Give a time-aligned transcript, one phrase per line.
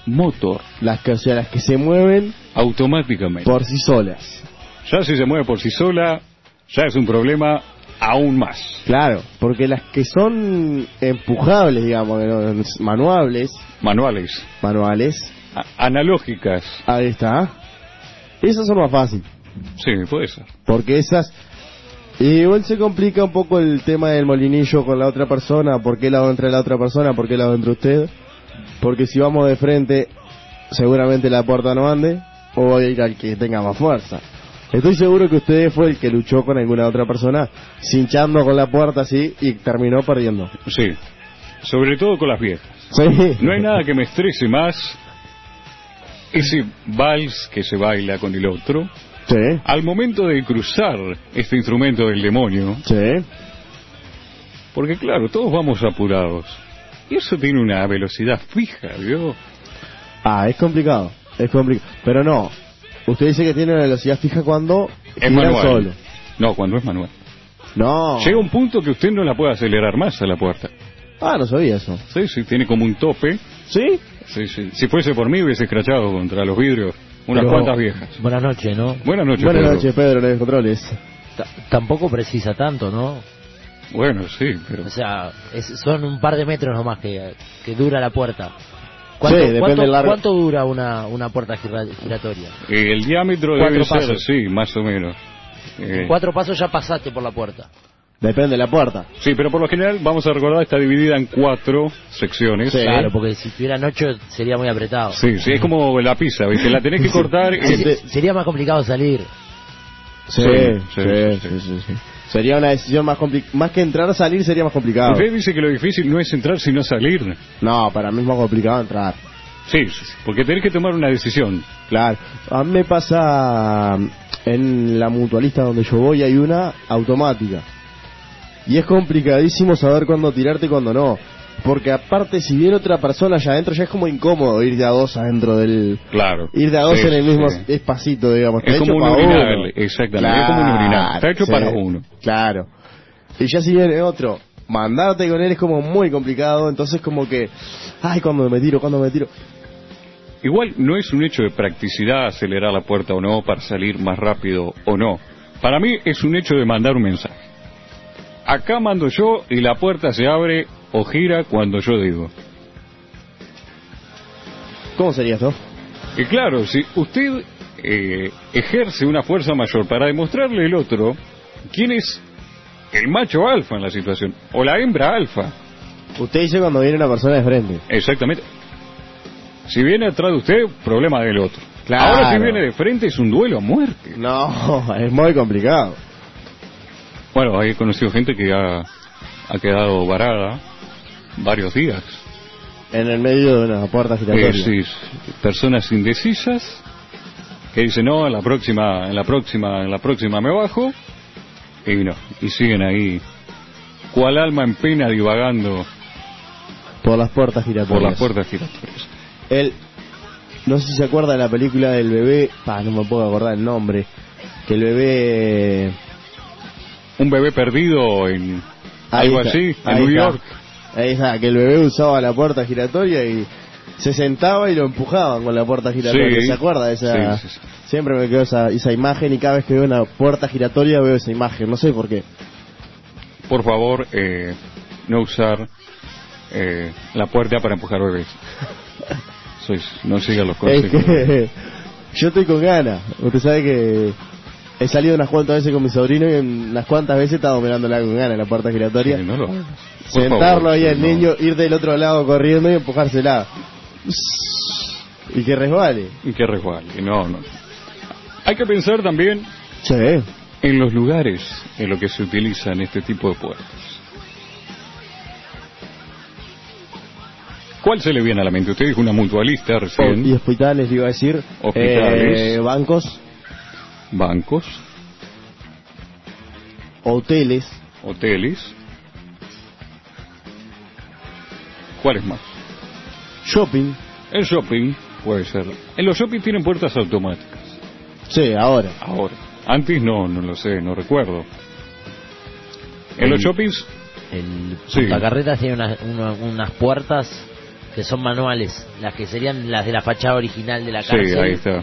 [0.07, 3.45] motor, Las que, o sea, las que se mueven automáticamente.
[3.51, 4.43] por sí solas.
[4.91, 6.21] Ya si se mueve por sí sola,
[6.71, 7.61] ya es un problema
[8.01, 8.59] aún más.
[8.87, 12.23] Claro, porque las que son empujables, digamos,
[12.81, 13.51] manuables,
[13.83, 16.65] Manuales, manuales, a- analógicas.
[16.87, 17.51] ahí está.
[18.43, 19.27] Esas son más fáciles,
[19.77, 20.45] Sí, puede ser.
[20.65, 21.31] porque esas...
[22.19, 25.99] y igual se complica un poco el tema del molinillo con la otra persona, por
[25.99, 28.09] qué lado entra la otra persona, por qué lado entra usted.
[28.81, 30.09] Porque si vamos de frente,
[30.71, 32.21] seguramente la puerta no ande,
[32.55, 34.21] o voy a ir al que tenga más fuerza.
[34.73, 37.49] Estoy seguro que usted fue el que luchó con alguna otra persona,
[37.81, 40.49] cinchando con la puerta así, y terminó perdiendo.
[40.67, 40.91] Sí,
[41.63, 42.69] sobre todo con las viejas.
[42.93, 43.37] Sí.
[43.41, 44.77] No hay nada que me estrese más
[46.33, 48.89] ese vals que se baila con el otro,
[49.27, 50.99] Sí, al momento de cruzar
[51.35, 53.25] este instrumento del demonio, sí.
[54.75, 56.47] porque claro, todos vamos apurados,
[57.09, 59.37] y eso tiene una velocidad fija, ¿vio?
[60.25, 61.89] Ah, es complicado, es complicado.
[62.05, 62.51] Pero no,
[63.07, 65.63] usted dice que tiene una velocidad fija cuando Es manual.
[65.63, 65.91] solo.
[66.39, 67.09] No, cuando es manual.
[67.77, 68.19] No.
[68.25, 70.69] Llega un punto que usted no la puede acelerar más a la puerta.
[71.21, 71.99] Ah, no sabía eso.
[72.15, 73.39] Sí, sí, tiene como un tope.
[73.67, 74.01] ¿Sí?
[74.27, 74.71] Sí, sí.
[74.73, 76.95] Si fuese por mí hubiese escrachado contra los vidrios
[77.27, 78.09] unas Pero- cuantas viejas.
[78.21, 78.97] Buenas noches, ¿no?
[79.05, 79.75] Buenas noches, Buenas Pedro.
[79.75, 80.93] noches, Pedro, los controles.
[81.37, 83.19] T- tampoco precisa tanto, ¿no?
[83.93, 84.85] Bueno, sí, pero...
[84.85, 88.53] O sea, es- son un par de metros nomás que, que dura la puerta.
[89.21, 90.09] ¿Cuánto, Sí, depende cuánto- largo.
[90.11, 92.49] cuánto dura una, una puerta gira- giratoria?
[92.69, 94.25] eh, el diámetro Cuatro debe ser, pasos.
[94.25, 95.15] sí, más o menos.
[95.79, 97.69] Eh, En cuatro pasos ya pasaste por la puerta.
[98.19, 99.07] Depende de la puerta.
[99.21, 102.71] Sí, pero por lo general, vamos a recordar, está dividida en cuatro secciones.
[102.73, 102.81] Sí.
[102.83, 105.13] Claro, porque si tuvieran ocho sería muy apretado.
[105.13, 106.69] Sí, sí, es como la pizza, ¿viste?
[106.69, 107.55] La tenés que cortar.
[107.55, 109.21] Se- eh, sería más complicado salir.
[110.29, 110.51] Sí, Sí,
[110.95, 111.95] sí, sí, sí, sí, sí.
[112.31, 113.51] Sería una decisión más complicada.
[113.55, 115.13] Más que entrar, salir sería más complicado.
[115.13, 117.37] Usted dice que lo difícil no es entrar, sino salir.
[117.61, 119.15] No, para mí es más complicado entrar.
[119.67, 121.63] Sí, sí, porque tenés que tomar una decisión.
[121.89, 122.19] Claro.
[122.51, 123.97] A mí me pasa
[124.45, 127.63] en la mutualista donde yo voy hay una automática.
[128.67, 131.19] Y es complicadísimo saber cuándo tirarte y cuándo no.
[131.65, 134.89] Porque aparte, si viene otra persona allá adentro, ya es como incómodo ir de a
[134.91, 135.99] dos adentro del...
[136.11, 136.49] Claro.
[136.53, 137.61] Ir de a dos Sí, en el mismo sí.
[137.69, 138.63] espacito, digamos.
[138.65, 139.67] Es como un uno.
[139.75, 141.15] exactamente, es como un urinal.
[141.17, 142.03] Está hecho para uno.
[142.23, 142.67] Claro.
[143.39, 147.49] Y ya si viene otro, mandarte con él es como muy complicado, entonces como que...
[148.03, 149.27] Ay, cuando me tiro, cuando me tiro.
[150.43, 154.19] Igual no es un hecho de practicidad acelerar la puerta o no para salir más
[154.19, 155.19] rápido o no.
[155.61, 157.35] Para mí es un hecho de mandar un mensaje.
[158.47, 162.29] Acá mando yo y la puerta se abre o gira cuando yo digo.
[164.97, 165.53] ¿Cómo sería esto?
[166.17, 167.43] Y claro, si usted
[167.83, 171.17] eh, ejerce una fuerza mayor para demostrarle al otro
[171.73, 172.21] quién es
[172.93, 175.53] el macho alfa en la situación o la hembra alfa,
[176.19, 177.79] Usted dice cuando viene una persona de frente.
[177.89, 178.43] exactamente.
[179.69, 181.63] Si viene atrás de usted, problema del otro.
[181.87, 182.17] Claro.
[182.17, 184.15] Ahora si viene de frente es un duelo a muerte.
[184.17, 185.95] No, es muy complicado.
[187.33, 190.59] Bueno, he conocido gente que ha, ha quedado varada
[191.43, 192.03] varios días.
[192.93, 194.53] En el medio de una puerta giratoria.
[194.53, 194.83] Sí,
[195.43, 196.83] personas indecisas
[197.75, 200.93] que dicen no, en la próxima, en la próxima, en la próxima me bajo
[201.87, 203.21] y no, y siguen ahí
[204.13, 205.87] cual alma en pena divagando
[207.05, 207.89] Por las puertas giratorias.
[208.01, 209.09] por las puertas giratorias.
[209.49, 209.73] El,
[210.67, 213.55] no sé si se acuerda de la película del bebé, pa, no me puedo acordar
[213.55, 214.07] el nombre,
[214.67, 215.93] que el bebé...
[217.19, 218.63] Un bebé perdido en
[219.11, 220.25] Ahí algo está, así, en New está.
[220.25, 220.43] York.
[220.95, 223.47] Ahí está, que el bebé usaba la puerta giratoria y
[223.99, 226.41] se sentaba y lo empujaban con la puerta giratoria.
[226.41, 226.47] Sí.
[226.47, 227.37] ¿Se acuerda esa?
[227.39, 227.61] Sí, sí, sí.
[227.87, 231.17] Siempre me quedó esa, esa imagen y cada vez que veo una puerta giratoria veo
[231.17, 232.23] esa imagen, no sé por qué.
[233.49, 234.55] Por favor, eh,
[235.09, 235.69] no usar
[236.53, 238.27] eh, la puerta para empujar bebés.
[239.67, 241.05] Sois, no siga los Es consejos.
[241.05, 241.49] que
[242.15, 243.01] yo estoy con ganas.
[243.21, 244.13] Usted sabe que
[244.81, 248.01] he salido unas cuantas veces con mi sobrino y en unas cuantas veces estaba mirándola
[248.01, 249.19] con ganas la puerta giratoria.
[249.19, 249.65] Sí, no lo hagas.
[250.13, 251.07] Por Sentarlo favor, ahí al no.
[251.07, 253.47] niño, ir del otro lado corriendo y empujársela.
[255.35, 256.07] Y que resbale.
[256.25, 257.39] Y que resbale, no, no.
[258.45, 259.43] Hay que pensar también
[259.83, 259.95] Sí.
[260.63, 261.41] en los lugares
[261.79, 263.67] en los que se utilizan este tipo de puertas.
[267.83, 268.73] ¿Cuál se le viene a la mente?
[268.73, 271.43] Usted dijo una mutualista recién, Y hospitales, le iba a decir.
[271.63, 272.39] Hospitales.
[272.41, 273.19] eh, bancos,
[274.13, 274.65] bancos,
[277.05, 277.69] hoteles.
[278.03, 278.75] hoteles.
[282.03, 282.41] ¿Cuáles más?
[283.45, 283.93] Shopping.
[284.33, 285.67] El shopping, puede ser.
[285.97, 287.59] En los shopping tienen puertas automáticas.
[288.29, 288.91] Sí, ahora.
[289.01, 289.35] Ahora.
[289.67, 291.45] Antes no, no lo sé, no recuerdo.
[293.19, 293.85] En los shoppings,
[294.33, 295.09] El Sí.
[295.09, 297.29] Carretas tiene unas, una- unas puertas
[297.97, 301.43] que son manuales, las que serían las de la fachada original de la sí, cárcel.
[301.43, 301.83] ahí está.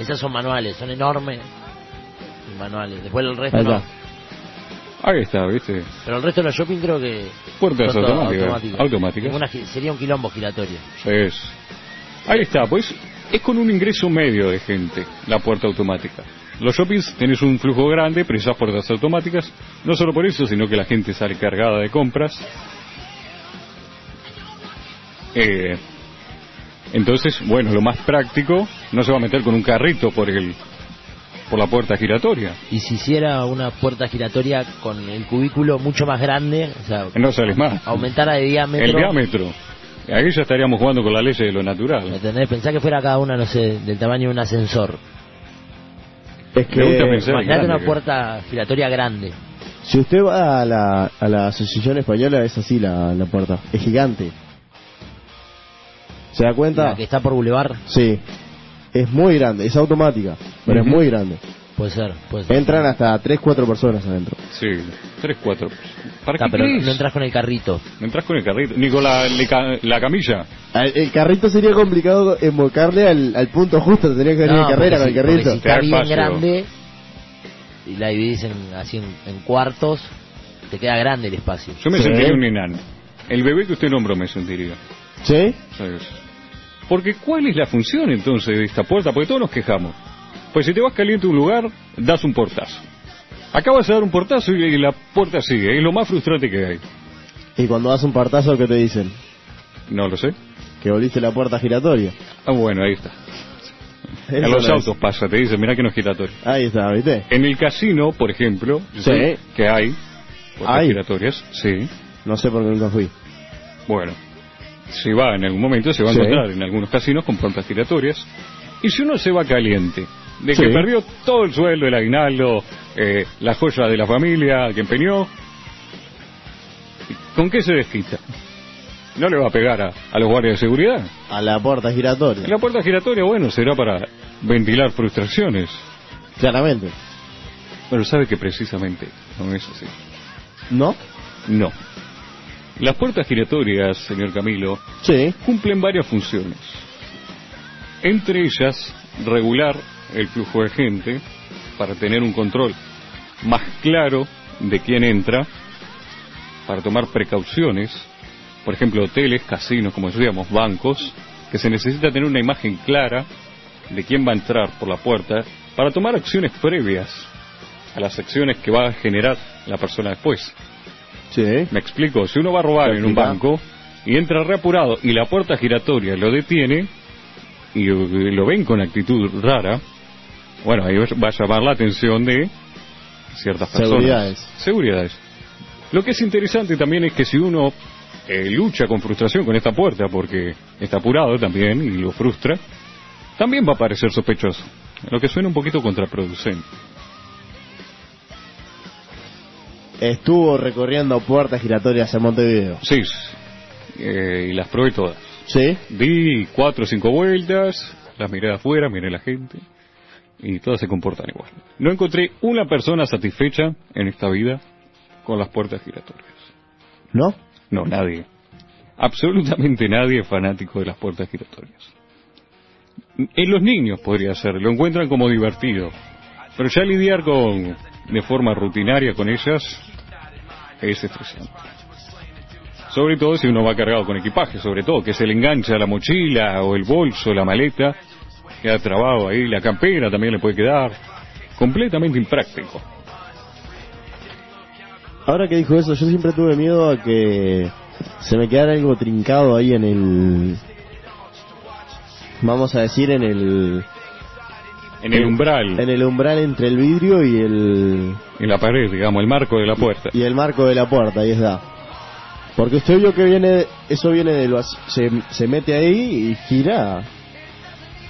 [0.00, 1.40] Esas son manuales, son enormes
[2.52, 3.02] y manuales.
[3.02, 3.76] Después el resto Ahí no.
[3.76, 3.88] está.
[5.02, 5.82] Ahí está, ¿viste?
[6.04, 7.26] Pero el resto de los shopping creo que
[7.58, 8.80] Puertas automáticas.
[8.80, 9.50] Automáticas.
[9.68, 10.78] Sería un quilombo giratorio.
[11.04, 11.38] Es.
[12.26, 12.94] Ahí está, pues
[13.32, 16.22] es con un ingreso medio de gente la puerta automática.
[16.60, 19.50] Los shoppings tenés un flujo grande, precisas puertas automáticas,
[19.84, 22.38] no solo por eso, sino que la gente sale cargada de compras.
[25.34, 25.78] Eh,
[26.92, 30.54] entonces, bueno, lo más práctico, no se va a meter con un carrito por el
[31.48, 32.52] por la puerta giratoria.
[32.70, 37.32] Y si hiciera una puerta giratoria con el cubículo mucho más grande, o sea, No
[37.32, 37.84] sales más.
[37.86, 38.86] aumentara de diámetro.
[38.86, 39.46] El diámetro.
[40.12, 42.06] Ahí ya estaríamos jugando con la ley de lo natural.
[42.06, 42.48] ¿Entendés?
[42.48, 44.94] Pensá que fuera cada una, no sé, del tamaño de un ascensor.
[46.54, 49.32] Es que Imagínate una puerta giratoria grande.
[49.84, 53.58] si usted va a la, a la Asociación Española, es así la, la puerta.
[53.72, 54.30] Es gigante.
[56.32, 56.90] ¿Se da cuenta?
[56.90, 58.18] La que está por Boulevard, Sí.
[58.92, 61.36] Es muy grande, es automática, pero es muy grande.
[61.76, 62.56] puede ser, puede ser.
[62.56, 64.36] Entran hasta 3, 4 personas adentro.
[64.50, 64.66] Sí,
[65.22, 65.68] tres, cuatro.
[66.24, 67.80] ¿Para Ah, qué pero no entras con el carrito.
[68.00, 70.44] No entras con el carrito, ni con la, le ca- la camilla.
[70.72, 74.74] Al- El, carrito sería complicado embocarle al, al punto justo, tendría que venir No, en
[74.74, 75.50] carrera con el carrito.
[75.52, 76.16] Si está bien espacio.
[76.16, 76.64] grande
[77.86, 80.00] y la dividís en, así en, en cuartos,
[80.70, 81.74] te queda grande el espacio.
[81.82, 82.04] Yo me Sí.
[82.04, 82.76] sentiría un enano.
[83.28, 84.74] El bebé que usted nombró me sentiría.
[85.22, 85.54] ¿Sí?
[86.88, 89.12] Porque ¿cuál es la función entonces de esta puerta?
[89.12, 89.94] Porque todos nos quejamos.
[90.52, 91.64] Pues si te vas caliente a un lugar,
[91.96, 92.80] das un portazo.
[93.52, 95.76] Acabas de dar un portazo y la puerta sigue.
[95.76, 96.78] Es lo más frustrante que hay.
[97.56, 99.10] Y cuando das un partazo, ¿qué te dicen?
[99.90, 100.30] No lo sé.
[100.82, 102.12] Que volviste la puerta giratoria.
[102.46, 103.10] Ah, bueno, ahí está.
[104.28, 104.86] Eso en los no es.
[104.86, 106.34] autos pasa, te dicen, mira que no es giratorio.
[106.44, 107.24] Ahí está, ¿viste?
[107.30, 109.36] En el casino, por ejemplo, Sí.
[109.54, 109.94] que hay
[110.56, 110.88] puertas Hay.
[110.88, 111.44] giratorias.
[111.52, 111.88] Sí.
[112.24, 113.08] No sé por qué nunca fui.
[113.86, 114.12] Bueno,
[114.90, 116.20] si va en algún momento, se va a Sí.
[116.20, 118.24] encontrar en algunos casinos con puertas giratorias.
[118.82, 120.06] Y si uno se va caliente,
[120.40, 120.62] de Sí.
[120.62, 122.62] que perdió todo el sueldo, el aguinaldo,
[122.96, 125.26] eh, la joya de la familia que empeñó,
[127.34, 128.18] ¿con qué se desquita?
[129.16, 131.04] No le va a pegar a, a los guardias de seguridad.
[131.30, 132.46] A la puerta giratoria.
[132.46, 134.00] La puerta giratoria, bueno, será para
[134.42, 135.68] ventilar frustraciones.
[136.38, 136.88] Claramente.
[137.90, 139.84] Pero sabe que precisamente no es así.
[140.70, 140.94] ¿No?
[141.48, 141.70] No.
[142.80, 145.34] Las puertas giratorias, señor Camilo, Sí.
[145.44, 146.58] cumplen varias funciones.
[148.02, 148.94] Entre ellas,
[149.24, 149.76] regular
[150.14, 151.20] el flujo de gente
[151.76, 152.74] para tener un control
[153.42, 154.26] más claro
[154.60, 155.46] de quién entra,
[156.66, 157.90] para tomar precauciones,
[158.64, 161.12] por ejemplo, hoteles, casinos, como decíamos, bancos,
[161.50, 163.24] que se necesita tener una imagen clara
[163.90, 165.36] de quién va a entrar por la puerta
[165.76, 167.08] para tomar acciones previas
[167.94, 170.54] a las acciones que va a generar la persona después.
[171.30, 171.68] Sí.
[171.70, 173.60] Me explico, si uno va a robar en un banco
[174.04, 176.86] y entra reapurado y la puerta giratoria lo detiene
[177.74, 179.80] y lo ven con actitud rara,
[180.64, 182.48] bueno, ahí va a llamar la atención de
[183.36, 183.90] ciertas personas.
[183.90, 184.48] Seguridades.
[184.58, 185.18] Seguridades.
[185.92, 187.72] Lo que es interesante también es que si uno
[188.28, 192.56] eh, lucha con frustración con esta puerta porque está apurado también y lo frustra,
[193.38, 194.62] también va a parecer sospechoso.
[195.10, 196.64] Lo que suena un poquito contraproducente.
[200.00, 202.78] Estuvo recorriendo puertas giratorias en Montevideo.
[202.80, 203.02] Sí,
[203.98, 205.18] eh, y las probé todas.
[205.44, 205.76] Sí.
[205.90, 207.76] Di cuatro o cinco vueltas,
[208.18, 209.58] las miré de afuera, miré la gente,
[210.38, 211.50] y todas se comportan igual.
[211.78, 214.60] No encontré una persona satisfecha en esta vida
[215.22, 216.26] con las puertas giratorias.
[217.12, 217.34] ¿No?
[217.70, 218.24] No, nadie.
[218.96, 221.94] Absolutamente nadie es fanático de las puertas giratorias.
[223.18, 225.90] En los niños podría ser, lo encuentran como divertido.
[226.56, 227.76] Pero ya lidiar con,
[228.10, 229.62] de forma rutinaria con ellas
[230.82, 231.50] es estresante.
[232.90, 235.86] Sobre todo si uno va cargado con equipaje, sobre todo que se le engancha la
[235.86, 237.94] mochila o el bolso, la maleta,
[238.62, 240.90] queda trabado ahí, la campera también le puede quedar.
[241.56, 242.80] Completamente impráctico.
[245.26, 247.70] Ahora que dijo eso, yo siempre tuve miedo a que
[248.20, 250.56] se me quedara algo trincado ahí en el...
[252.42, 253.84] Vamos a decir en el...
[255.02, 258.14] En el umbral, En el umbral entre el vidrio y el...
[258.38, 260.10] en la pared, digamos, el marco de la puerta.
[260.12, 261.60] Y el marco de la puerta, ahí está.
[262.56, 267.02] Porque usted vio que viene, eso viene del vac- se, se mete ahí y gira.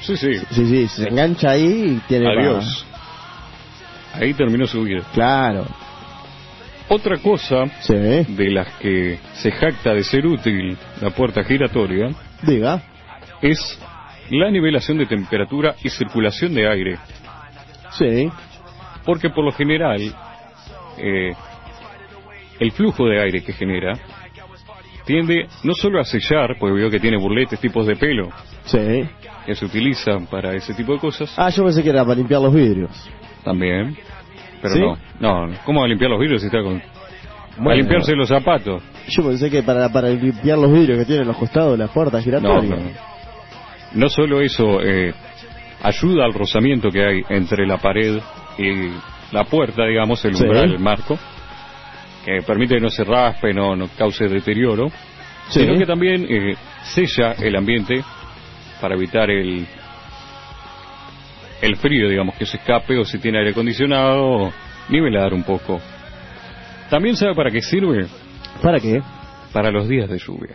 [0.01, 0.33] Sí, sí.
[0.51, 2.87] Sí, sí, se engancha ahí y tiene Adiós.
[4.15, 5.03] Ahí terminó su vida.
[5.15, 5.67] Claro.
[6.89, 7.95] Otra cosa Sí.
[7.95, 12.09] de las que se jacta de ser útil la puerta giratoria
[12.43, 12.83] Diga.
[13.41, 13.79] es
[14.31, 16.99] la nivelación de temperatura y circulación de aire.
[17.93, 18.31] Sí.
[19.05, 20.01] Porque por lo general,
[20.99, 21.33] eh,
[22.59, 23.95] el flujo de aire que genera
[25.05, 28.29] tiende no solo a sellar, porque veo que tiene burletes, tipos de pelo
[28.65, 29.03] Sí.
[29.47, 32.41] que se utilizan para ese tipo de cosas, Ah, yo pensé que era para limpiar
[32.41, 32.91] los vidrios.
[33.43, 33.97] también.
[34.63, 34.81] Pero ¿Sí?
[35.19, 36.81] no, no, ¿cómo va a limpiar los vidrios si está con...
[37.65, 38.83] Para limpiarse los zapatos.
[39.09, 42.23] Yo pensé que para, para limpiar los vidrios que tienen los costados de las puertas
[42.23, 42.65] giratorias.
[42.69, 42.77] no.
[42.77, 43.20] No
[44.09, 45.13] solo eso, eh,
[45.83, 48.19] ayuda al rozamiento que hay entre la pared
[48.59, 48.91] y
[49.35, 50.43] la puerta, digamos, el Sí.
[50.45, 51.19] umbral, el marco,
[52.25, 54.89] que permite que no se raspe, no, no cause deterioro,
[55.49, 55.61] Sí.
[55.61, 58.03] sino que también eh, sella el ambiente
[58.81, 59.67] para evitar el
[61.63, 64.51] el frío, digamos, que se escape o si tiene aire acondicionado,
[64.89, 65.79] nivelar un poco.
[66.89, 68.07] También sabe para qué sirve
[68.63, 69.03] ¿Para qué?
[69.53, 70.55] para los días de lluvia.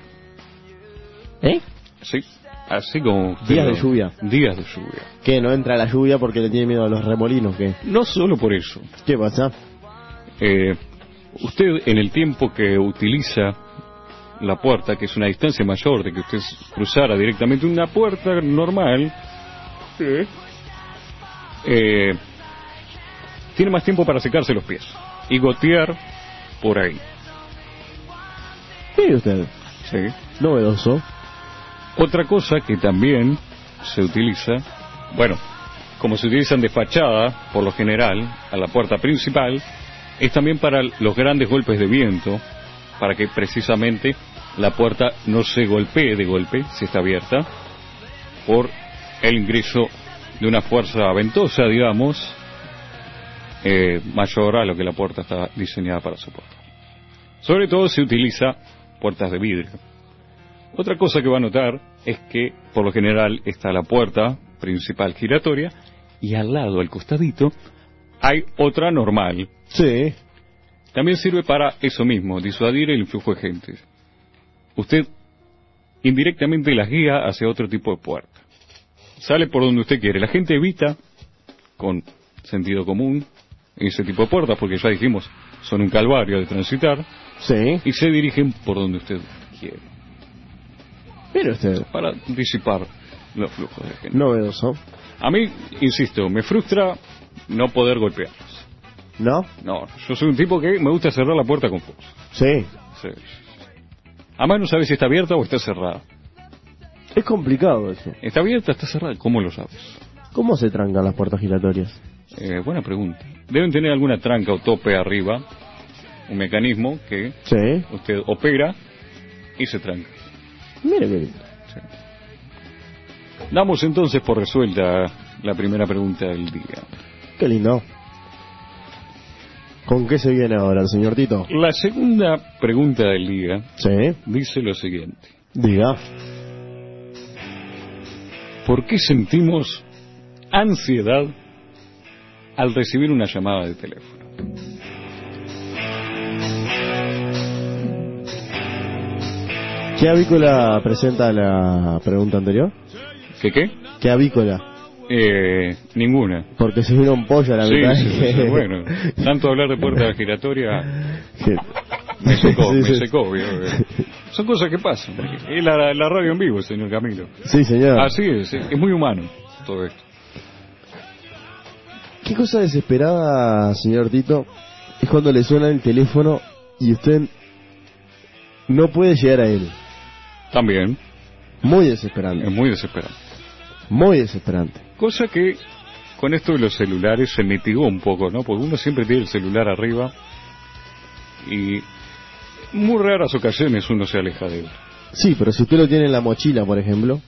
[1.44, 1.60] ¿Eh?
[2.02, 2.24] Sí,
[2.70, 3.36] así como...
[3.48, 4.12] Días de lluvia.
[4.22, 5.02] Días de lluvia.
[5.24, 5.42] ¿Qué?
[5.42, 7.56] ¿No entra la lluvia porque le tiene miedo a los remolinos?
[7.56, 7.76] ¿Qué?
[7.86, 8.82] No solo por eso.
[9.06, 9.52] ¿Qué pasa?
[10.40, 10.76] Eh,
[11.42, 13.54] usted en el tiempo que utiliza
[14.42, 16.40] la puerta, que es una distancia mayor de que usted
[16.74, 19.12] cruzara directamente una puerta normal,
[21.66, 22.12] eh,
[23.56, 24.86] tiene más tiempo para secarse los pies
[25.30, 25.96] y gotear
[26.62, 27.00] por ahí.
[28.98, 29.46] Mire usted,
[29.90, 29.98] ¿sí?
[30.40, 31.02] novedoso.
[31.98, 33.38] Otra cosa que también
[33.84, 34.54] se utiliza,
[35.16, 35.38] bueno,
[35.98, 38.22] como se utilizan de fachada, por lo general,
[38.52, 39.62] a la puerta principal,
[40.20, 42.40] es también para los grandes golpes de viento,
[43.00, 44.16] para que precisamente
[44.58, 47.40] la puerta no se golpee de golpe, si está abierta,
[48.46, 48.70] por
[49.22, 49.88] el ingreso
[50.40, 52.36] de una fuerza ventosa, digamos,
[53.64, 56.60] eh, mayor a lo que la puerta está diseñada para soportar.
[57.40, 58.56] Sobre todo se utiliza
[59.00, 59.95] puertas de vidrio.
[60.78, 65.14] Otra cosa que va a notar es que, por lo general, está la puerta principal
[65.14, 65.70] giratoria
[66.22, 67.52] y al lado, al costadito,
[68.22, 69.48] hay otra normal.
[69.68, 70.14] Sí.
[70.94, 73.76] También sirve para eso mismo, disuadir el influjo de gente.
[74.76, 75.06] Usted
[76.04, 78.42] indirectamente las guía hacia otro tipo de puerta.
[79.20, 80.20] Sale por donde usted quiere.
[80.20, 80.96] La gente evita,
[81.78, 82.04] con
[82.44, 83.26] sentido común,
[83.78, 85.30] ese tipo de puertas, porque ya dijimos,
[85.62, 87.04] son un calvario de transitar,
[87.40, 87.80] Sí.
[87.84, 89.20] y se dirigen por donde usted
[89.60, 89.80] quiere,
[91.36, 92.82] Mire usted, para disipar
[93.36, 94.18] los flujos de gente.
[94.18, 94.74] novedoso.
[95.20, 95.46] A mí,
[95.82, 96.96] insisto, me frustra
[97.50, 98.66] no poder golpearlos.
[99.20, 99.42] ¿No?
[99.64, 102.04] No, yo soy un tipo que me gusta cerrar la puerta con fuerza.
[102.32, 102.66] Sí.
[103.02, 103.10] Sí.
[104.38, 106.02] Además no sabes si está abierta o está cerrada.
[107.16, 108.12] Es complicado eso.
[108.22, 109.16] ¿Está abierta o está cerrada?
[109.18, 109.98] ¿Cómo lo sabes?
[110.34, 112.02] ¿Cómo se trancan las puertas giratorias?
[112.38, 113.20] Eh, buena pregunta.
[113.50, 115.42] Deben tener alguna tranca o tope arriba,
[116.30, 117.86] un mecanismo que Sí.
[117.94, 118.76] usted opera
[119.58, 120.10] y se tranca.
[120.84, 121.28] Mire, mire.
[123.52, 125.06] Damos entonces por resuelta
[125.44, 126.84] la primera pregunta del día.
[127.38, 127.82] Qué lindo.
[129.86, 131.46] ¿Con qué se viene ahora el señor Tito?
[131.50, 134.16] La segunda pregunta del día Sí.
[134.26, 135.28] dice lo siguiente.
[135.54, 135.96] Diga.
[138.66, 139.84] ¿Por qué sentimos
[140.52, 141.24] ansiedad
[142.58, 144.26] al recibir una llamada de teléfono?
[150.00, 152.72] ¿Qué avícola presenta la pregunta anterior?
[153.42, 153.72] ¿Qué qué?
[154.02, 154.62] ¿Qué avícola?
[155.10, 156.46] Eh, ninguna.
[156.58, 157.96] Porque se vino un pollo a la Sí, mitad.
[157.96, 158.84] sí, sí, sí, bueno.
[159.24, 160.82] Tanto hablar de puerta giratoria
[162.22, 162.96] me secó, Sí, me sí.
[162.96, 163.32] secó.
[164.32, 165.16] Son cosas que pasan.
[165.50, 167.28] Es la, la radio en vivo, señor Camilo.
[167.46, 168.00] Sí, señor.
[168.00, 169.24] Así es, es muy humano
[169.66, 170.04] todo esto.
[172.24, 174.46] ¿Qué cosa desesperada, señor Tito,
[175.02, 176.42] es cuando le suena el teléfono
[176.80, 177.22] y usted
[178.68, 179.70] no puede llegar a él?
[180.56, 180.98] También
[181.62, 182.50] Muy es desesperante.
[182.50, 183.14] muy desesperante.
[183.90, 184.80] Muy desesperante.
[184.96, 185.58] Cosa que
[186.18, 188.42] con esto de los celulares se mitigó un poco, ¿no?
[188.42, 190.14] Porque uno siempre tiene el celular arriba
[191.52, 191.82] y
[192.72, 194.68] muy raras ocasiones uno se aleja de él.
[195.12, 197.20] Sí, pero si usted lo tiene en la mochila, por ejemplo,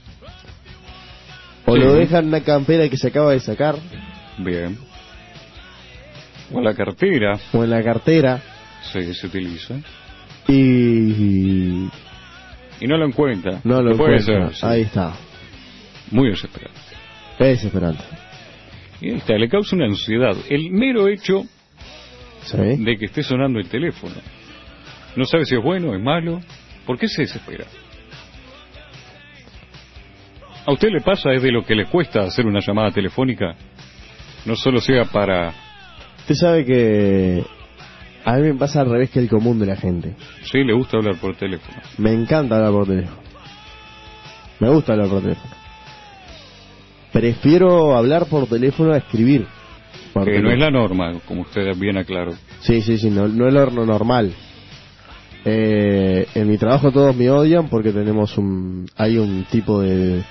[1.66, 1.80] o Sí.
[1.80, 3.76] lo deja en una campera que se acaba de sacar,
[4.38, 4.78] Bien.
[6.54, 8.40] O la cartera o en la cartera,
[8.90, 9.74] se, se utiliza
[10.48, 11.88] y
[12.80, 13.60] y no lo encuentra.
[13.64, 14.50] no lo encuentra.
[14.62, 15.14] Ahí está.
[16.10, 16.80] Muy desesperante.
[17.38, 18.04] Es desesperante.
[19.00, 20.36] Y ahí está, le causa una ansiedad.
[20.48, 21.44] El mero hecho
[22.42, 22.56] ¿Sí?
[22.56, 24.14] de que esté sonando el teléfono.
[25.16, 26.40] No sabe si es bueno o es malo.
[26.86, 27.66] ¿Por qué se desespera?
[30.64, 33.54] ¿A usted le pasa es de lo que le cuesta hacer una llamada telefónica?
[34.44, 35.52] No solo sea para...
[36.20, 37.42] Usted sabe que
[38.34, 40.14] a mí me pasa al revés que el común de la gente.
[40.42, 41.76] Sí, le gusta hablar por teléfono.
[41.98, 43.18] Me encanta hablar por teléfono.
[44.60, 45.54] Me gusta hablar por teléfono.
[47.12, 49.46] Prefiero hablar por teléfono a escribir.
[50.24, 52.32] Que no es la norma, como usted bien aclaró.
[52.60, 54.32] Sí, sí, sí, no, no es lo normal.
[55.44, 60.22] Eh, en mi trabajo todos me odian porque tenemos un, hay un tipo de,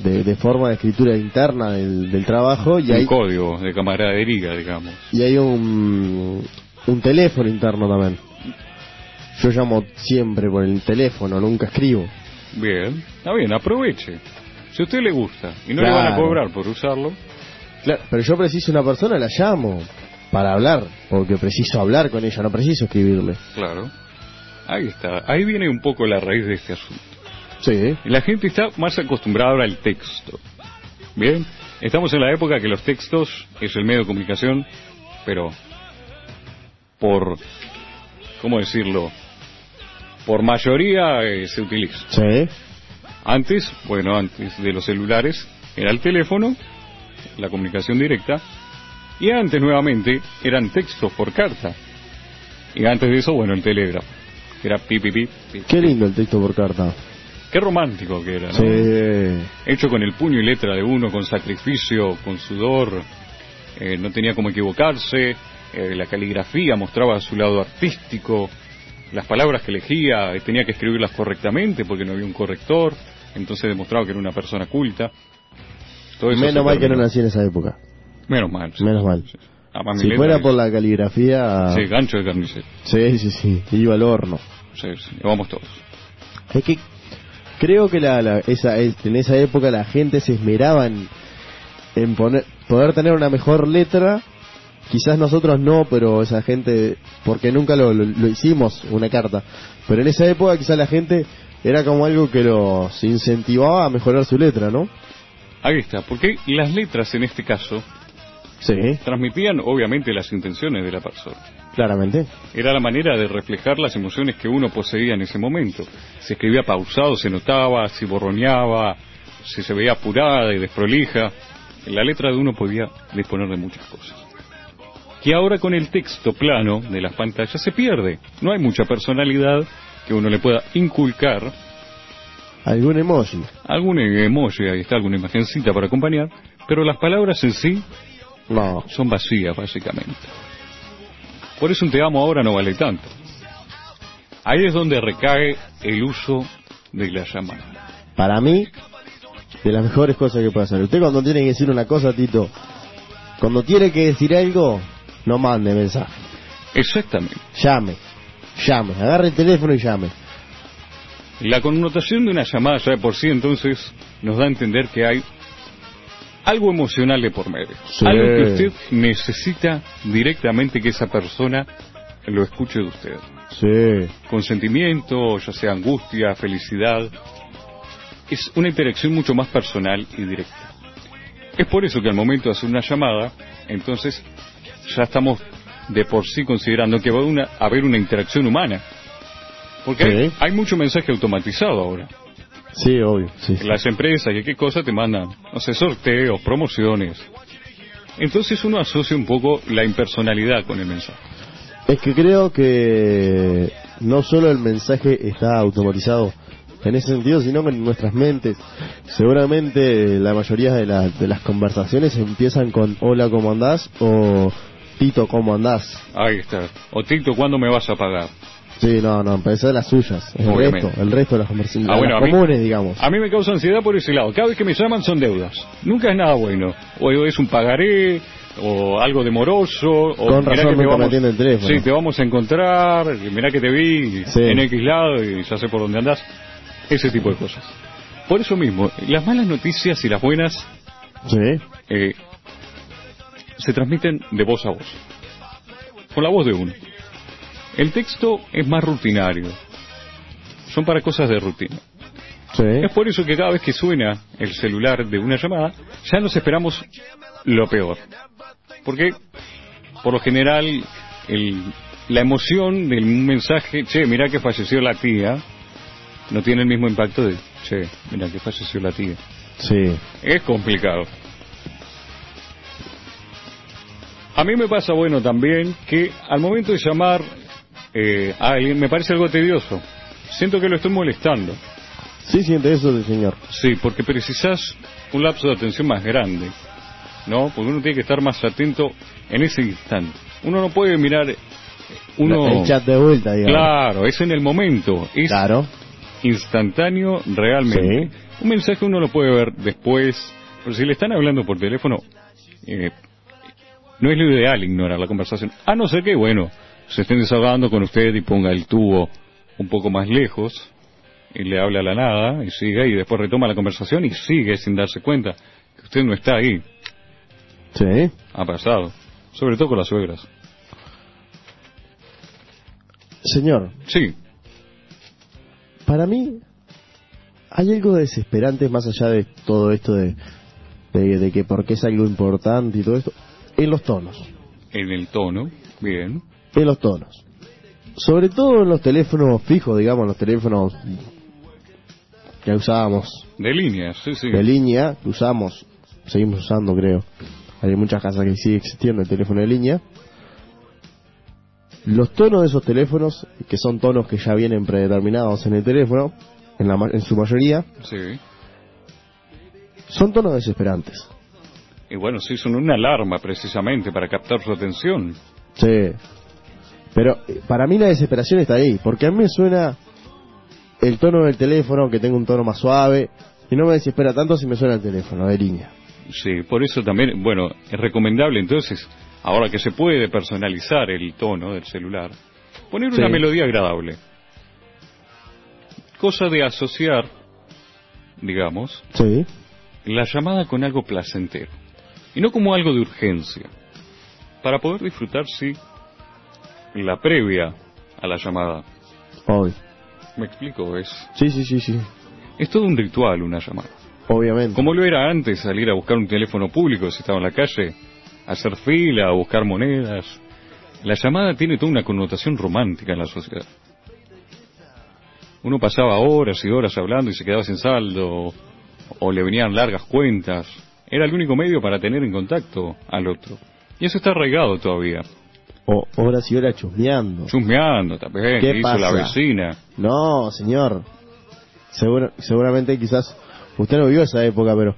[0.00, 4.52] de, de forma de escritura interna del, del trabajo y Un hay, código de camaradería,
[4.54, 4.92] digamos.
[5.12, 6.42] y hay un,
[6.86, 8.18] un teléfono interno también.
[9.40, 12.06] Yo llamo siempre por el teléfono, nunca escribo.
[12.54, 14.18] Bien, está bien, aproveche.
[14.72, 17.12] Si a usted le gusta y no le van a cobrar por usarlo,
[17.82, 19.82] Claro, pero yo preciso una persona, la llamo
[20.30, 23.34] para hablar, porque preciso hablar con ella, no preciso escribirle.
[23.54, 23.90] claro.
[24.68, 27.02] Ahí está, ahí viene un poco la raíz de este asunto.
[27.60, 30.38] Sí, La gente está más acostumbrada ahora al texto.
[31.16, 31.44] Bien,
[31.80, 34.64] estamos en la época que los textos es el medio de comunicación,
[35.26, 35.48] pero
[37.02, 37.36] por,
[38.40, 39.10] ¿cómo decirlo?
[40.24, 41.98] Por mayoría eh, se utiliza.
[42.08, 42.48] sí,
[43.24, 45.44] Antes, bueno, antes de los celulares
[45.76, 46.54] era el teléfono,
[47.38, 48.40] la comunicación directa,
[49.18, 51.74] y antes nuevamente eran textos por carta.
[52.76, 54.06] Y antes de eso, bueno, el telégrafo,
[54.60, 56.94] que era pi, pi, pi, pi, Qué lindo el texto por carta.
[57.50, 58.54] Qué romántico que era, ¿no?
[58.54, 59.44] Sí.
[59.66, 63.02] Hecho con el puño y letra de uno, con sacrificio, con sudor,
[63.80, 65.36] eh, no tenía como equivocarse,
[65.72, 68.48] eh, la caligrafía mostraba su lado artístico,
[69.12, 72.94] las palabras que elegía eh, tenía que escribirlas correctamente porque no había un corrector,
[73.34, 75.10] entonces demostraba que era una persona culta.
[76.20, 77.76] Todo eso Menos mal que no nací en esa época.
[78.28, 78.72] Menos mal.
[78.74, 78.84] sí.
[78.84, 79.24] Menos mal.
[79.74, 81.72] Además, mi Si fuera por la caligrafía...
[81.74, 82.66] Sí, gancho de carnicero.
[82.84, 83.62] Sí, sí, sí.
[83.72, 84.38] Iba al horno.
[84.74, 85.64] Sí, sí, vamos todos.
[86.54, 86.78] Es que
[87.58, 91.08] creo que la, la- esa, es- en esa época la gente se esmeraba en,
[91.96, 94.20] en poner, poder tener una mejor letra.
[94.90, 99.42] Quizás nosotros no, pero esa gente, porque nunca lo, lo- lo hicimos, una carta.
[99.88, 101.24] Pero en esa época quizás la gente
[101.64, 104.88] era como algo que los incentivaba a mejorar su letra, ¿no?
[105.62, 107.82] Ahí está, porque las letras en este caso
[108.58, 111.36] Sí, transmitían obviamente las intenciones de la persona.
[111.74, 112.26] claramente.
[112.54, 115.84] Era la manera de reflejar las emociones que uno poseía en ese momento.
[116.20, 118.96] Se escribía pausado, se notaba, si borroneaba,
[119.44, 121.30] si se veía apurada y desprolija.
[121.86, 124.21] La letra de uno podía disponer de muchas cosas.
[125.22, 128.18] Que ahora con el texto plano de las pantallas se pierde.
[128.40, 129.60] No hay mucha personalidad
[130.06, 131.52] que uno le pueda inculcar.
[132.64, 133.42] Algún emoji.
[133.66, 136.28] Algún emoji, ahí está alguna imagencita para acompañar,
[136.66, 137.82] pero las palabras en sí
[138.48, 138.84] No.
[138.88, 140.12] son vacías, básicamente.
[141.60, 143.04] Por eso un te amo ahora no vale tanto.
[144.44, 146.44] Ahí es donde recae el uso
[146.92, 148.04] de la llamada.
[148.16, 148.66] Para mí,
[149.62, 150.82] de las mejores cosas que puede hacer.
[150.82, 152.48] Usted cuando tiene que decir una cosa, Tito,
[153.38, 154.80] cuando tiene que decir algo,
[155.24, 156.12] no mande mensaje.
[156.74, 157.36] Exactamente.
[157.62, 157.94] Llame.
[158.66, 158.94] Llame.
[158.94, 160.08] Agarre el teléfono y llame.
[161.40, 165.04] La connotación de una llamada ya de por sí entonces nos da a entender que
[165.04, 165.22] hay
[166.44, 167.74] algo emocional de por medio.
[167.86, 168.06] Sí.
[168.06, 171.66] Algo que usted necesita directamente que esa persona
[172.26, 173.16] lo escuche de usted.
[173.50, 174.12] Sí.
[174.30, 177.10] Con sentimiento, ya sea angustia, felicidad.
[178.30, 180.72] Es una interacción mucho más personal y directa.
[181.56, 183.32] Es por eso que al momento de hacer una llamada,
[183.68, 184.22] entonces
[184.96, 185.40] ya estamos
[185.88, 188.80] de por sí considerando que va a una- a haber una interacción humana.
[189.84, 190.36] Porque hay, Sí.
[190.40, 192.08] hay mucho mensaje automatizado ahora.
[192.74, 193.28] Sí, obvio.
[193.40, 193.66] Sí, sí.
[193.66, 197.20] Las empresas y qué cosa te mandan, no sé, sorteos, promociones.
[198.18, 201.18] Entonces uno asocia un poco la impersonalidad con el mensaje.
[201.88, 206.32] Es que creo que no solo el mensaje está automatizado
[206.84, 208.56] en ese sentido, sino que en nuestras mentes.
[209.16, 213.90] Seguramente la mayoría de, la- de las conversaciones empiezan con hola, ¿cómo andás?
[214.00, 214.50] o
[215.02, 216.00] Tito, ¿cómo andás?
[216.14, 216.68] Ahí está.
[216.92, 218.28] O Tito, ¿cuándo me vas a pagar?
[218.78, 220.32] Sí, no, no, esas son las suyas.
[220.36, 220.86] El Obviamente.
[220.86, 223.02] resto, el resto de las conversaciones, Ah, bueno, mí- comunes, digamos.
[223.02, 224.32] A mí me causa ansiedad por ese lado.
[224.32, 225.54] Cada vez que me llaman son deudas.
[225.82, 226.72] Nunca es nada bueno.
[227.00, 228.20] O es un pagaré,
[228.60, 231.68] o algo demoroso, o Con mirá razón que te vamos, el teléfono.
[231.68, 234.40] Sí, te vamos a encontrar, mirá que te vi Sí.
[234.42, 236.22] en X lado y ya sé por dónde andás.
[236.88, 237.64] Ese tipo de cosas.
[238.28, 240.64] Por eso mismo, las malas noticias y las buenas
[241.26, 241.38] Sí,
[241.88, 242.14] eh,
[243.64, 244.86] se transmiten de voz a voz,
[246.14, 246.72] con la voz de uno.
[247.76, 249.46] El texto es más rutinario,
[250.68, 251.76] son para cosas de rutina.
[252.54, 252.62] sí.
[252.84, 255.72] Es por eso que cada vez que suena el celular de una llamada,
[256.10, 256.82] ya nos esperamos
[257.44, 257.96] lo peor.
[258.84, 259.10] Porque,
[260.02, 260.66] por lo general,
[261.28, 261.62] el-
[262.08, 265.38] la emoción del mensaje, che, mira que falleció la tía,
[266.30, 267.36] no tiene el mismo impacto de,
[267.68, 269.14] che, mira que falleció la tía.
[269.58, 269.96] Sí.
[270.22, 271.02] Es complicado.
[274.34, 277.20] A mí me pasa, bueno, también que al momento de llamar
[277.94, 279.80] eh, a alguien me parece algo tedioso.
[280.30, 281.54] Siento que lo estoy molestando.
[282.24, 283.34] Sí siente eso señor.
[283.50, 284.74] Sí, porque precisas
[285.12, 286.48] un lapso de atención más grande,
[287.26, 287.52] ¿no?
[287.54, 288.90] Porque uno tiene que estar más atento
[289.28, 290.16] en ese instante.
[290.44, 291.36] Uno no puede mirar, eh,
[292.16, 292.48] uno...
[292.48, 293.54] El chat de vuelta, digamos.
[293.54, 295.66] Claro, es en el momento, es Claro.
[296.22, 298.16] instantáneo realmente.
[298.40, 300.16] Un mensaje uno lo puede ver después,
[300.64, 301.96] pero si le están hablando por teléfono,
[302.66, 302.90] eh,
[304.02, 305.52] no es lo ideal ignorar la conversación.
[305.64, 306.50] A no ser que, bueno,
[306.88, 309.08] se estén desahogando con usted y ponga el tubo
[309.58, 310.70] un poco más lejos
[311.34, 314.56] y le habla a la nada y sigue y después retoma la conversación y sigue
[314.56, 315.36] sin darse cuenta
[315.76, 316.60] que usted no está ahí.
[317.74, 318.10] Sí.
[318.34, 318.92] Ha pasado.
[319.32, 320.28] Sobre todo con las suegras.
[323.22, 324.16] Señor, Sí,
[325.86, 326.40] para mí
[327.50, 330.16] hay algo desesperante más allá de todo esto de,
[330.92, 333.12] de, de que porque es algo importante y todo esto,
[333.64, 334.16] en los tonos,
[334.72, 336.22] en el tono, bien.
[336.54, 337.24] en los tonos.
[337.96, 340.74] Sobre todo en los teléfonos fijos, digamos, los teléfonos
[342.44, 344.30] que usábamos De líneas, sí, sí.
[344.30, 345.66] de línea, que usamos,
[346.06, 347.04] seguimos usando creo.
[347.60, 349.80] Hay muchas casas que sigue existiendo el teléfono de línea.
[351.84, 356.12] Los tonos de esos teléfonos, que son tonos que ya vienen predeterminados en el teléfono,
[356.58, 358.18] en, la, en su mayoría, Sí.
[359.88, 361.08] son tonos desesperantes.
[361.92, 365.12] Y bueno, sí, son una alarma precisamente para captar su atención.
[365.52, 365.90] Sí.
[366.94, 369.76] Pero eh, para mí la desesperación está ahí, porque a mí me suena
[370.80, 373.10] el tono del teléfono, que tengo un tono más suave,
[373.50, 375.70] y no me desespera tanto si me suena el teléfono de línea.
[376.08, 378.88] Sí, por eso también, bueno, es recomendable entonces,
[379.22, 382.10] ahora que se puede personalizar el tono del celular,
[382.70, 383.12] poner una Sí.
[383.12, 383.96] melodía agradable.
[386.00, 387.04] Cosa de asociar,
[388.22, 389.26] digamos, Sí.
[389.84, 391.50] la llamada con algo placentero.
[392.14, 393.48] Y no como algo de urgencia.
[394.42, 395.52] Para poder disfrutar, sí,
[396.74, 397.54] la previa
[398.00, 398.64] a la llamada.
[399.26, 399.54] Obvio.
[400.16, 400.76] ¿Me explico?
[400.76, 401.78] Es, Sí, sí, sí, sí.
[402.38, 403.68] es todo un ritual una llamada.
[404.08, 404.54] Obviamente.
[404.54, 407.74] Como lo era antes salir a buscar un teléfono público si estaba en la calle,
[408.26, 410.20] hacer fila, a buscar monedas.
[410.84, 413.46] La llamada tiene toda una connotación romántica en la sociedad.
[415.44, 418.32] Uno pasaba horas y horas hablando y se quedaba sin saldo,
[418.98, 420.46] o le venían largas cuentas.
[420.92, 423.38] Era el único medio para tener en contacto al otro.
[423.80, 425.00] Y eso está arraigado todavía.
[425.64, 427.24] O horas y horas chusmeando.
[427.24, 429.56] Chusmeando también, ¿Qué hizo la vecina.
[429.78, 430.82] No, señor.
[432.18, 433.16] Seguramente quizás
[433.56, 434.76] usted no vivió esa época, pero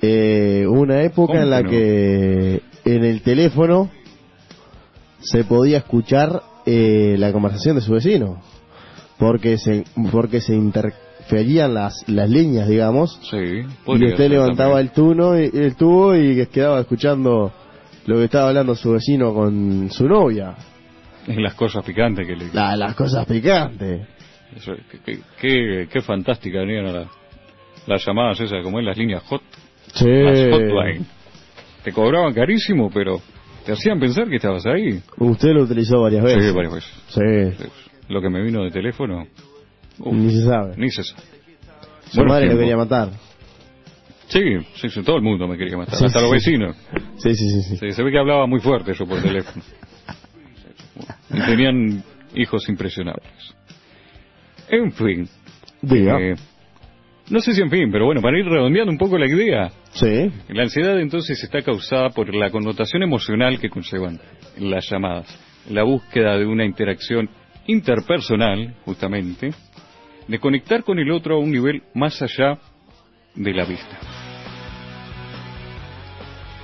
[0.00, 2.82] eh, una época ¿Cómo en la que no?
[2.84, 3.90] que en el teléfono
[5.18, 8.40] se podía escuchar eh, la conversación de su vecino,
[9.18, 10.54] porque se porque se
[11.28, 13.36] interferían las las líneas, digamos, Sí,
[13.86, 17.52] y usted levantaba el tuno y, el tubo y quedaba escuchando
[18.06, 20.54] lo que estaba hablando su vecino con su novia.
[21.28, 22.46] Las cosas picantes que le...
[22.54, 24.06] La- las cosas picantes.
[24.56, 24.72] Eso,
[25.04, 27.08] qué, qué, fantástica venían a la-
[27.86, 29.42] las llamadas esas, como en las líneas hot,
[29.92, 30.06] Sí.
[30.08, 31.06] las hotline.
[31.84, 33.20] Te cobraban carísimo, pero
[33.66, 35.00] te hacían pensar que estabas ahí.
[35.18, 36.44] Usted lo utilizó varias veces.
[36.46, 36.92] Sí, varias veces.
[37.08, 37.68] Sí.
[38.08, 39.26] Lo que me vino de teléfono,
[39.98, 40.74] uf, Ni se sabe.
[40.76, 41.22] ni se sabe.
[42.10, 43.10] Su madre lo quería matar.
[44.28, 44.40] Sí,
[44.74, 46.76] sí, sí, todo el mundo me quería matar, Sí, hasta los vecinos.
[47.16, 47.62] Sí, sí, sí.
[47.62, 47.76] sí.
[47.78, 49.62] Sí, se ve que hablaba muy fuerte yo por teléfono.
[51.30, 52.02] Y tenían
[52.34, 53.54] hijos impresionables.
[54.68, 55.28] En fin,
[55.80, 56.20] Diga.
[56.20, 56.34] eh,
[57.30, 60.30] no sé si en fin, pero bueno, para ir redondeando un poco la idea, Sí.
[60.50, 64.20] La ansiedad entonces está causada por la connotación emocional que conllevan
[64.58, 65.26] las llamadas,
[65.70, 67.28] la búsqueda de una interacción
[67.66, 69.50] interpersonal, justamente,
[70.28, 72.58] de conectar con el otro a un nivel más allá
[73.34, 73.98] de la vista.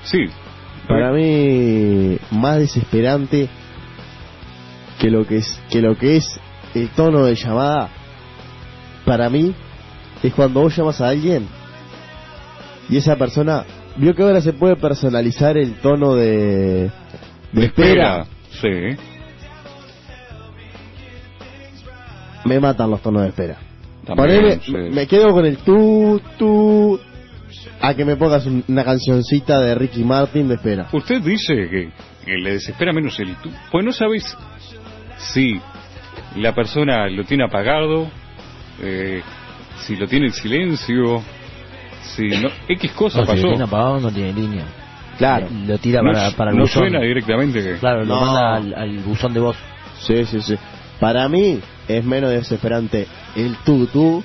[0.05, 0.27] Sí,
[0.87, 3.49] Para mí, más desesperante
[5.01, 6.41] que lo que es, que lo que es
[6.75, 7.89] el tono de llamada,
[9.07, 9.55] para mí,
[10.23, 11.49] es cuando vos llamas a alguien
[12.89, 13.65] y esa persona,
[13.97, 16.91] vio que ahora se puede personalizar el tono de,
[17.53, 18.27] de espera.
[18.51, 18.69] Sí,
[22.45, 23.57] Me matan los tonos de espera.
[24.07, 24.73] también, Ponele, sí.
[24.73, 27.01] me quedo con el tú, tú,
[27.81, 30.89] a que me pongas un- una cancioncita de Ricky Martin de espera.
[30.93, 31.91] Usted dice que,
[32.25, 34.37] que le desespera menos el tú, pues no sabes
[35.17, 35.59] si
[36.37, 38.09] la persona lo tiene apagado,
[38.83, 39.23] eh,
[39.87, 41.23] si lo tiene en silencio,
[42.03, 43.49] si no, X cosa No, si lo pasó.
[43.49, 44.65] tiene apagado no tiene línea.
[45.17, 45.47] Claro.
[45.67, 46.83] Lo tira no, para, para el no buzón.
[46.83, 48.21] suena directamente que Claro, lo No.
[48.21, 49.57] manda al, al buzón de voz.
[50.01, 50.57] Sí, sí, sí.
[51.01, 54.23] Para mí es menos desesperante el tú, tú.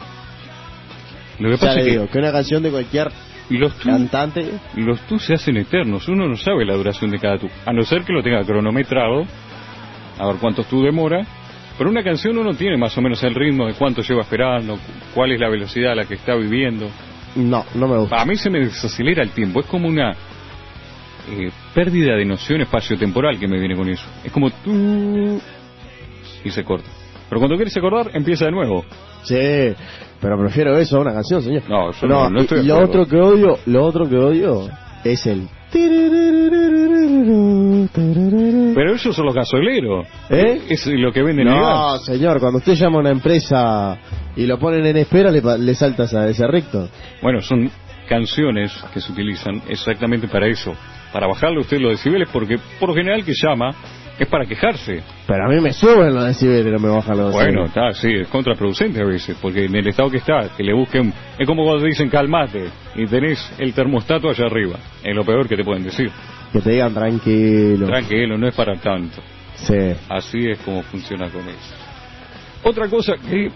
[1.39, 3.09] lo que Ya pasa es que digo, que una canción de cualquier
[3.49, 4.51] los tú, cantante.
[4.75, 7.83] los tú se hacen eternos, uno no sabe la duración de cada tú, a no
[7.83, 9.25] ser que lo tenga cronometrado,
[10.19, 11.25] a ver cuántos tú demora,
[11.77, 14.79] pero una canción uno tiene más o menos el ritmo de cuánto lleva esperando, cu-
[15.15, 16.89] cuál es la velocidad a la que está viviendo.
[17.35, 18.21] No, no me gusta.
[18.21, 23.39] A mí se me desacelera el tiempo, es como una eh, pérdida de noción espacio-temporal
[23.39, 24.05] que me viene con eso.
[24.23, 25.39] Es como tú
[26.43, 26.89] y se corta.
[27.29, 28.83] Pero cuando quieres acordar, empieza de nuevo.
[29.23, 29.35] Sí,
[30.19, 31.63] pero prefiero eso a una canción, señor.
[31.69, 34.67] No, yo no- estoy y lo otro que odio, lo otro que odio
[35.03, 35.47] es el
[38.75, 40.07] Pero esos son los gasoleros.
[40.29, 40.61] ¿Eh?
[40.69, 42.05] Es lo que venden en el No, gas.
[42.05, 43.97] señor, cuando usted llama a una empresa
[44.35, 46.87] y lo ponen en espera, le, le saltas a ese recto.
[47.21, 47.69] Bueno, son
[48.07, 50.73] canciones que se utilizan exactamente para eso.
[51.11, 53.71] Para bajarle usted los decibeles, porque por lo general que llama
[54.23, 55.01] es para quejarse.
[55.27, 57.69] Pero a mí me suben los decibeles, no me bajan los Bueno, decibeles.
[57.69, 61.13] está, sí, es contraproducente a veces, porque en el estado que está, que le busquen,
[61.37, 65.55] es como cuando dicen calmate y tenés el termostato allá arriba, es lo peor que
[65.55, 66.11] te pueden decir.
[66.51, 67.85] Que te digan tranquilo.
[67.87, 69.21] Tranquilo, no es para tanto.
[69.55, 69.75] sí.
[70.09, 71.75] Así es como funciona con eso.
[72.63, 73.49] Otra cosa que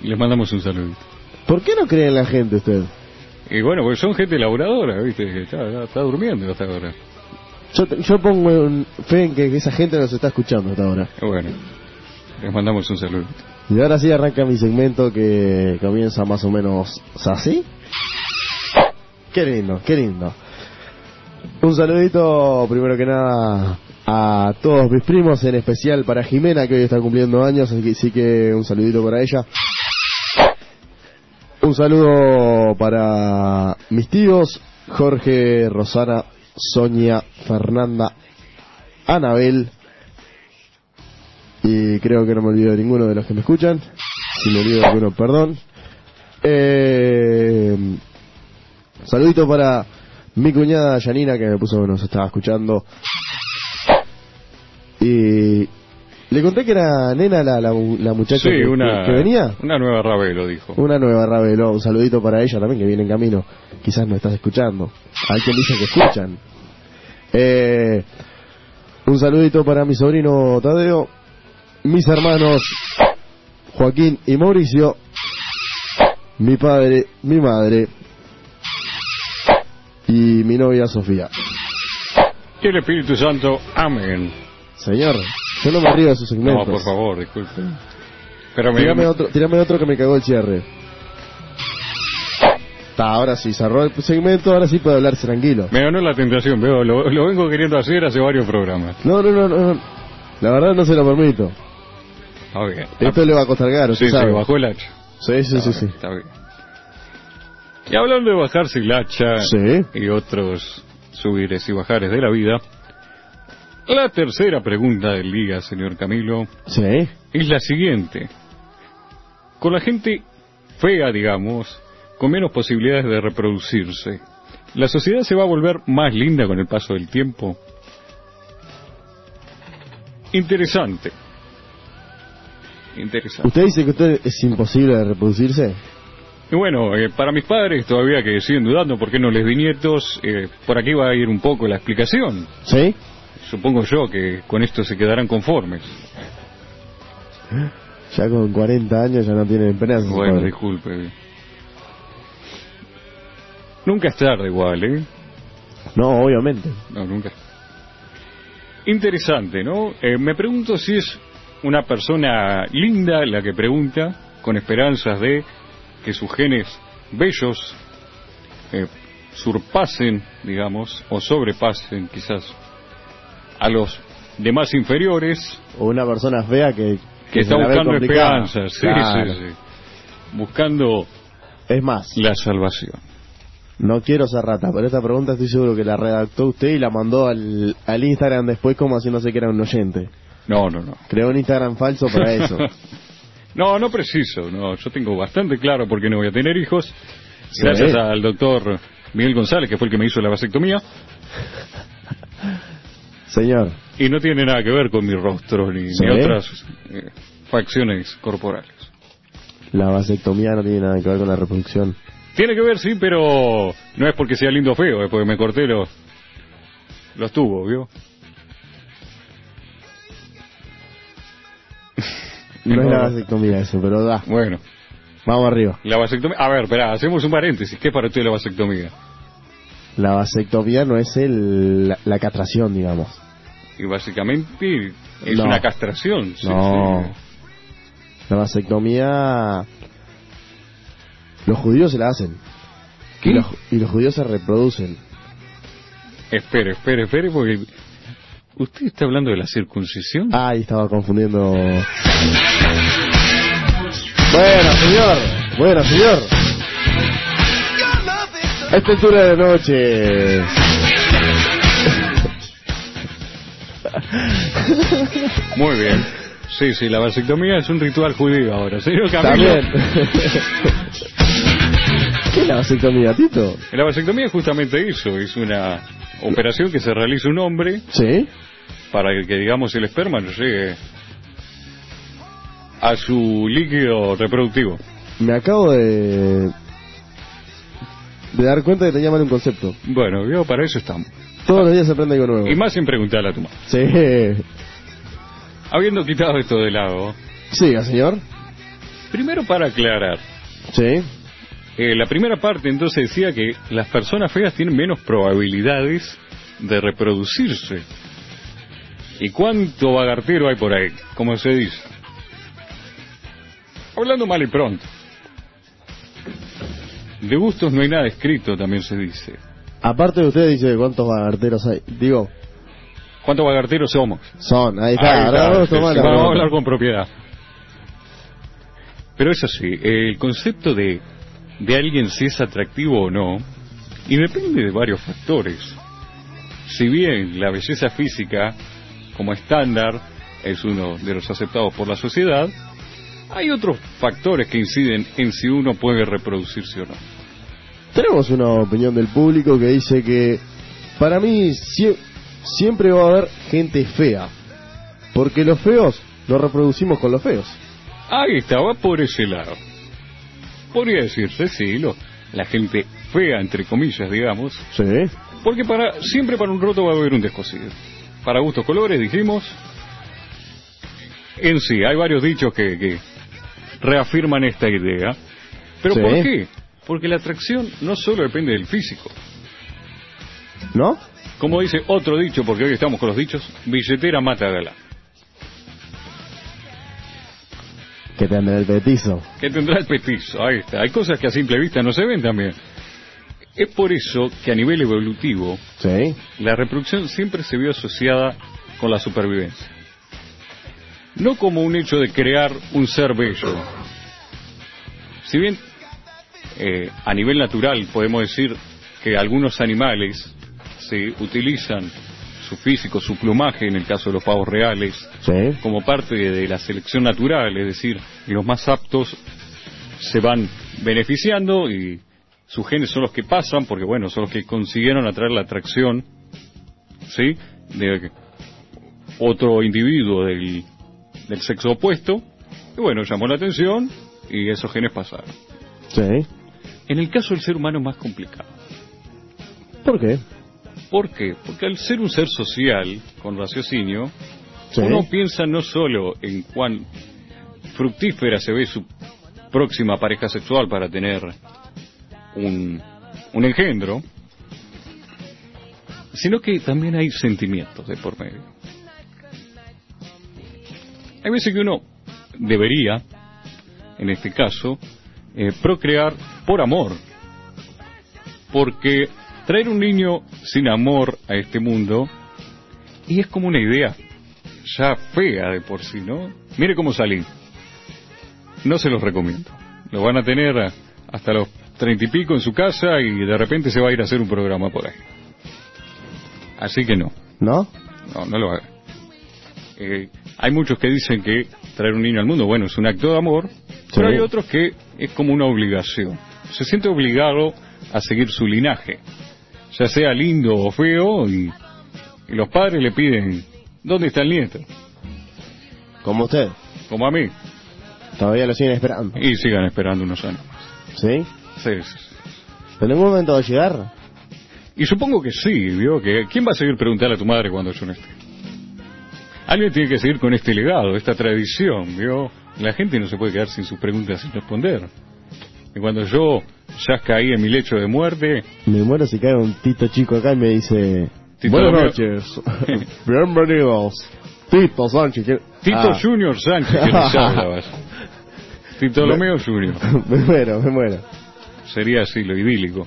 [0.03, 0.99] les mandamos un saludito.
[1.47, 2.83] ¿Por qué no cree en la gente usted?
[3.49, 5.23] Y bueno, porque son gente laburadora, ¿viste?
[5.43, 6.93] Está, está- está durmiendo hasta ahora.
[7.73, 11.09] Yo, yo pongo en fe en que esa gente nos está escuchando hasta ahora.
[11.21, 11.49] Bueno,
[12.41, 13.25] les mandamos un saludo.
[13.69, 17.63] Y ahora sí arranca mi segmento que comienza más o menos así.
[19.33, 20.33] Qué lindo, qué lindo.
[21.61, 26.83] Un saludito, primero que nada, a todos mis primos, en especial para Jimena, que hoy
[26.83, 29.45] está cumpliendo años, así que, así que un saludito para ella.
[31.61, 36.25] Un saludo para mis tíos, Jorge, Rosana,
[36.57, 38.13] Sonia, Fernanda,
[39.07, 39.69] Anabel,
[41.63, 43.79] y creo que no me olvido de ninguno de los que me escuchan.
[44.43, 45.57] Si me olvido de alguno, perdón.
[46.43, 47.77] Eh,
[49.05, 49.85] saludito para
[50.35, 52.83] mi cuñada Yanina que me puso que nos estaba escuchando.
[54.99, 55.67] Y
[56.29, 59.55] le conté que era nena la, la, la muchacha Sí, que, una, que venía.
[59.61, 60.73] una nueva Ravelo, dijo.
[60.77, 63.43] Una nueva Ravelo, un saludito para ella también que viene en camino.
[63.83, 64.91] Quizás no estás escuchando.
[65.29, 66.37] Hay quien dice que escuchan.
[67.33, 68.03] Eh,
[69.07, 71.07] un saludito para mi sobrino Tadeo,
[71.83, 72.61] mis hermanos
[73.73, 74.95] Joaquín y Mauricio,
[76.39, 77.87] mi padre, mi madre
[80.07, 81.29] y mi novia Sofía.
[82.61, 84.31] Y el Espíritu Santo, amén.
[84.75, 85.15] Señor,
[85.63, 86.67] yo no me río de sus No, segmentos.
[86.67, 87.49] por favor, disculpe.
[88.55, 90.63] Pero me, Tírame otro, tírame otro que me cagó el cierre.
[92.95, 95.67] Ta, ahora sí, cerró el segmento, ahora sí puedo hablar tranquilo.
[95.71, 98.97] me ganó la tentación, veo, lo, lo vengo queriendo hacer hace varios programas.
[99.05, 99.79] No, no, no, no.
[100.41, 101.51] La verdad no se lo permito.
[102.53, 102.87] Bien.
[102.99, 104.89] Esto le va a costar caro, sí, sí, bajó el hacha.
[105.19, 105.85] Sí, sí, sí, sí.
[105.85, 106.23] Está bien.
[107.89, 109.81] Y hablando de bajarse el hacha Sí.
[109.95, 112.57] y otros subires y bajares de la vida,
[113.87, 117.07] la tercera pregunta del día, señor Camilo, Sí.
[117.33, 118.29] es la siguiente.
[119.59, 120.21] Con la gente
[120.79, 121.79] fea, digamos,
[122.17, 124.21] con menos posibilidades de reproducirse,
[124.75, 127.57] ¿la sociedad se va a volver más linda con el paso del tiempo?
[130.33, 131.11] Interesante.
[132.97, 133.47] Interesante.
[133.47, 135.73] ¿Usted dice que usted es imposible de reproducirse?
[136.51, 139.55] Y bueno, eh, para mis padres todavía que siguen dudando por qué no les vi
[139.55, 142.45] nietos, eh, por aquí va a ir un poco la explicación.
[142.63, 142.93] ¿Sí?
[143.49, 145.81] Supongo yo que con esto se quedarán conformes.
[148.17, 150.09] Ya con 40 años ya no tienen esperanza.
[150.09, 150.45] Bueno, padre.
[150.47, 151.11] disculpe.
[153.85, 155.03] Nunca es tarde igual, ¿eh?
[155.95, 156.69] No, obviamente.
[156.93, 157.31] No, nunca.
[158.85, 159.93] Interesante, ¿no?
[160.01, 161.19] Eh, me pregunto si es
[161.63, 165.43] una persona linda la que pregunta, con esperanzas de
[166.03, 166.67] que sus genes
[167.11, 167.75] bellos
[168.71, 168.87] eh,
[169.33, 172.43] surpasen, digamos, o sobrepasen quizás
[173.59, 173.99] a los
[174.37, 176.97] demás inferiores, O una persona fea que,
[177.31, 179.33] que está buscando esperanzas, sí, Claro.
[179.33, 179.55] sí, sí.
[180.33, 181.05] buscando
[181.69, 182.93] Es más, la salvación.
[183.79, 186.89] no quiero ser rata, pero esta pregunta estoy seguro que la redactó usted y la
[186.89, 190.09] mandó al, al Instagram después como haciéndose que era un oyente.
[190.47, 190.93] No, no, no.
[191.07, 192.57] Creó un Instagram falso para eso.
[193.55, 194.49] no, no preciso.
[194.51, 196.93] No, yo tengo bastante claro por qué no voy a tener hijos.
[197.61, 198.79] Gracias al doctor
[199.13, 200.77] Miguel González, que fue el que me hizo la vasectomía.
[203.27, 207.09] Señor, Y no tiene nada que ver con mi rostro ni otras eh,
[207.49, 208.71] facciones corporales.
[209.71, 211.95] la vasectomía no tiene nada que ver con la reproducción.
[212.35, 215.37] Tiene que ver, sí, pero no es porque sea lindo o feo, es porque me
[215.37, 215.89] corté los,
[217.15, 217.87] los tubos, ¿vio?
[222.65, 224.23] No, es la vasectomía eso, pero da.
[224.27, 224.59] Bueno,
[225.25, 225.79] Vamos arriba.
[225.83, 226.37] la vasectomía...
[226.39, 227.77] A ver, espera, hacemos un paréntesis.
[227.79, 228.89] ¿Qué es para usted la vasectomía?
[229.97, 233.07] La vasectomía no es el, la, la castración, digamos.
[233.77, 234.93] Y básicamente
[235.25, 235.45] es No.
[235.45, 236.33] una castración.
[236.35, 237.03] sí, no.
[237.05, 237.11] sí.
[238.29, 239.65] La vasectomía...
[241.47, 242.35] Los judíos se la hacen.
[243.21, 243.31] ¿Qué?
[243.31, 244.97] Y los, y los judíos se reproducen.
[246.31, 247.59] Espere, espere, espere, porque...
[248.57, 250.29] ¿Usted está hablando de la circuncisión?
[250.33, 251.51] Ah, ahí estaba confundiendo.
[254.31, 255.17] Bueno, señor.
[255.57, 256.19] Bueno, señor.
[258.71, 260.41] A esta altura de noche.
[265.57, 266.05] Muy bien.
[266.49, 268.79] Sí, sí, la vasectomía es un ritual judío ahora.
[268.81, 269.71] Señor Camilo, También.
[272.33, 273.57] ¿Qué es la vasectomía, Tito?
[273.71, 275.17] la vasectomía es justamente eso.
[275.17, 275.81] Es una
[276.23, 278.27] operación que se realiza un hombre Sí.
[278.91, 280.75] para que, digamos, el esperma no llegue
[282.81, 284.77] a su líquido reproductivo.
[285.19, 286.49] Me acabo de.
[288.33, 289.75] de dar cuenta que tenía mal un concepto.
[289.85, 291.07] Bueno, yo para eso estamos.
[291.45, 292.47] Todos los días se aprende algo nuevo.
[292.47, 293.55] Y más sin preguntarle a tu madre.
[293.67, 294.43] Sí.
[295.71, 297.13] Habiendo quitado esto de lado,
[297.51, 298.17] Siga, señor.
[299.11, 300.17] primero para aclarar,
[300.73, 301.01] Sí.
[301.83, 306.15] Eh, la primera parte entonces decía que las personas feas tienen menos probabilidades
[306.59, 307.81] de reproducirse.
[309.19, 310.89] ¿Y cuánto bagartero hay por ahí?
[311.15, 311.81] Como se dice.
[313.97, 314.85] Hablando mal y pronto.
[317.19, 319.33] De gustos no hay nada escrito, también se dice.
[319.81, 321.81] Aparte de usted, dice cuántos bagarteros hay.
[321.99, 322.29] Digo,
[323.25, 324.19] ¿Cuántos bagarteros somos?
[324.37, 324.79] son.
[324.79, 325.13] Ahí está.
[325.13, 327.07] Ahí está, vamos a vamos a hablar con propiedad.
[329.17, 331.01] Pero es así, el concepto de,
[331.65, 333.37] de alguien si es atractivo o no,
[334.07, 335.59] y depende de varios factores.
[336.67, 338.53] Si bien la belleza física,
[339.15, 340.01] como estándar,
[340.43, 342.49] es uno de los aceptados por la sociedad,
[343.29, 346.95] hay otros factores que inciden en si uno puede reproducirse o no.
[347.93, 350.39] Tenemos una opinión del público que dice que
[350.97, 351.95] para mí sie-
[352.43, 354.27] siempre va a haber gente fea.
[355.13, 357.45] Porque los feos nos reproducimos con los feos.
[358.09, 359.51] Ahí estaba por ese lado.
[360.73, 361.95] Podría decirse, sí, lo-
[362.33, 364.83] la gente fea, entre comillas, digamos, Sí.
[365.43, 367.65] Porque para siempre para un roto va a haber un descosido.
[368.23, 369.43] Para gustos colores, dijimos.
[371.37, 372.99] En sí, hay varios dichos que, que
[373.81, 375.15] reafirman esta idea.
[375.81, 376.01] ¿Pero Sí.
[376.01, 376.47] por qué?
[376.85, 379.09] Porque la atracción no solo depende del físico.
[380.75, 380.97] ¿No?
[381.39, 384.73] Como dice otro dicho, porque hoy estamos con los dichos, billetera mata a galán.
[388.21, 389.19] Que te ande el petizo.
[389.39, 390.79] Que tendrá el petizo, ahí está.
[390.79, 392.51] Hay cosas que a simple vista no se ven también.
[393.55, 396.13] Es por eso que a nivel evolutivo, Sí.
[396.37, 398.35] la reproducción siempre se vio asociada
[398.79, 399.67] con la supervivencia.
[401.15, 403.55] No como un hecho de crear un ser bello.
[405.25, 405.57] Si bien
[406.59, 408.55] eh, a nivel natural podemos decir
[409.03, 410.31] que algunos animales
[410.77, 411.91] se utilizan
[412.51, 415.57] su físico, su plumaje, en el caso de los pavos reales, Sí.
[415.63, 417.97] como parte de la selección natural, es decir,
[418.27, 419.15] los más aptos
[419.99, 420.49] se van
[420.83, 422.01] beneficiando y
[422.47, 426.03] sus genes son los que pasan, porque bueno, son los que consiguieron atraer la atracción,
[427.07, 427.37] ¿sí?
[427.73, 428.11] De
[429.19, 430.65] otro individuo del,
[431.29, 432.21] del sexo opuesto,
[432.77, 433.89] y bueno, llamó la atención
[434.29, 435.31] y esos genes pasaron.
[435.87, 436.01] Sí.
[436.89, 438.49] En el caso del ser humano es más complicado.
[439.85, 440.19] ¿Por qué?
[440.91, 441.35] ¿Por qué?
[441.45, 444.11] Porque al ser un ser social, con raciocinio,
[444.71, 444.81] Sí.
[444.81, 446.85] uno piensa no solo en cuán
[447.75, 448.85] fructífera se ve su
[449.51, 451.21] próxima pareja sexual para tener
[452.35, 452.81] un,
[453.33, 454.01] un engendro,
[456.13, 458.41] sino que también hay sentimientos de por medio.
[461.23, 461.81] Hay veces que uno
[462.37, 463.01] debería,
[463.97, 464.79] en este caso,
[465.35, 466.13] eh, procrear
[466.45, 466.93] por amor,
[468.51, 469.07] porque
[469.45, 472.09] traer un niño sin amor a este mundo
[473.07, 473.95] y es como una idea
[474.77, 476.31] ya fea de por sí, ¿no?
[476.57, 477.23] Mire cómo salí.
[478.63, 479.49] No se los recomiendo.
[479.91, 480.55] Lo van a tener
[481.11, 484.01] hasta los treinta y pico en su casa y de repente se va a ir
[484.01, 484.95] a hacer un programa por ahí.
[486.59, 487.67] Así que no, ¿No?
[488.13, 488.69] no, no lo haga.
[489.77, 493.11] Eh, hay muchos que dicen que traer un niño al mundo, bueno, es un acto
[493.11, 493.49] de amor,
[493.95, 496.19] pero hay otros que es como una obligación.
[496.51, 497.53] Se siente obligado
[497.91, 498.99] a seguir su linaje,
[499.77, 501.51] ya sea lindo o feo, y,
[502.27, 503.43] y los padres le piden,
[503.83, 504.59] ¿dónde está el nieto?
[506.03, 506.49] Como usted.
[506.89, 507.27] Como a mí.
[508.17, 509.17] Todavía lo siguen esperando.
[509.19, 510.99] Y sigan esperando unos años más.
[510.99, 511.25] ¿Sí?
[511.57, 512.15] Sí, sí, sí.
[512.81, 513.93] ¿En algún momento va a llegar?
[514.75, 516.01] Y supongo que sí, ¿vio?
[516.01, 518.07] Que, ¿Quién va a seguir preguntarle a tu madre cuando yo no esté?
[519.45, 522.31] Alguien tiene que seguir con este legado, esta tradición, ¿vio?
[522.59, 524.87] La gente no se puede quedar sin sus preguntas sin responder.
[525.75, 526.41] Y cuando yo
[526.87, 530.33] ya caí en mi lecho de muerte, Me muero si cae un tito chico acá
[530.33, 531.09] y me dice...
[531.39, 532.41] Tito Buenas noches.
[533.07, 533.93] Bienvenidos.
[534.49, 535.25] Tito Sánchez.
[535.25, 535.97] ¿quiere- Tito Ah.
[535.99, 537.67] Junior Sánchez, que les habla, vaya.
[538.79, 539.73] Tito Lomeo Junior.
[540.09, 540.97] me muero, me muero.
[541.73, 542.85] Sería así, lo idílico.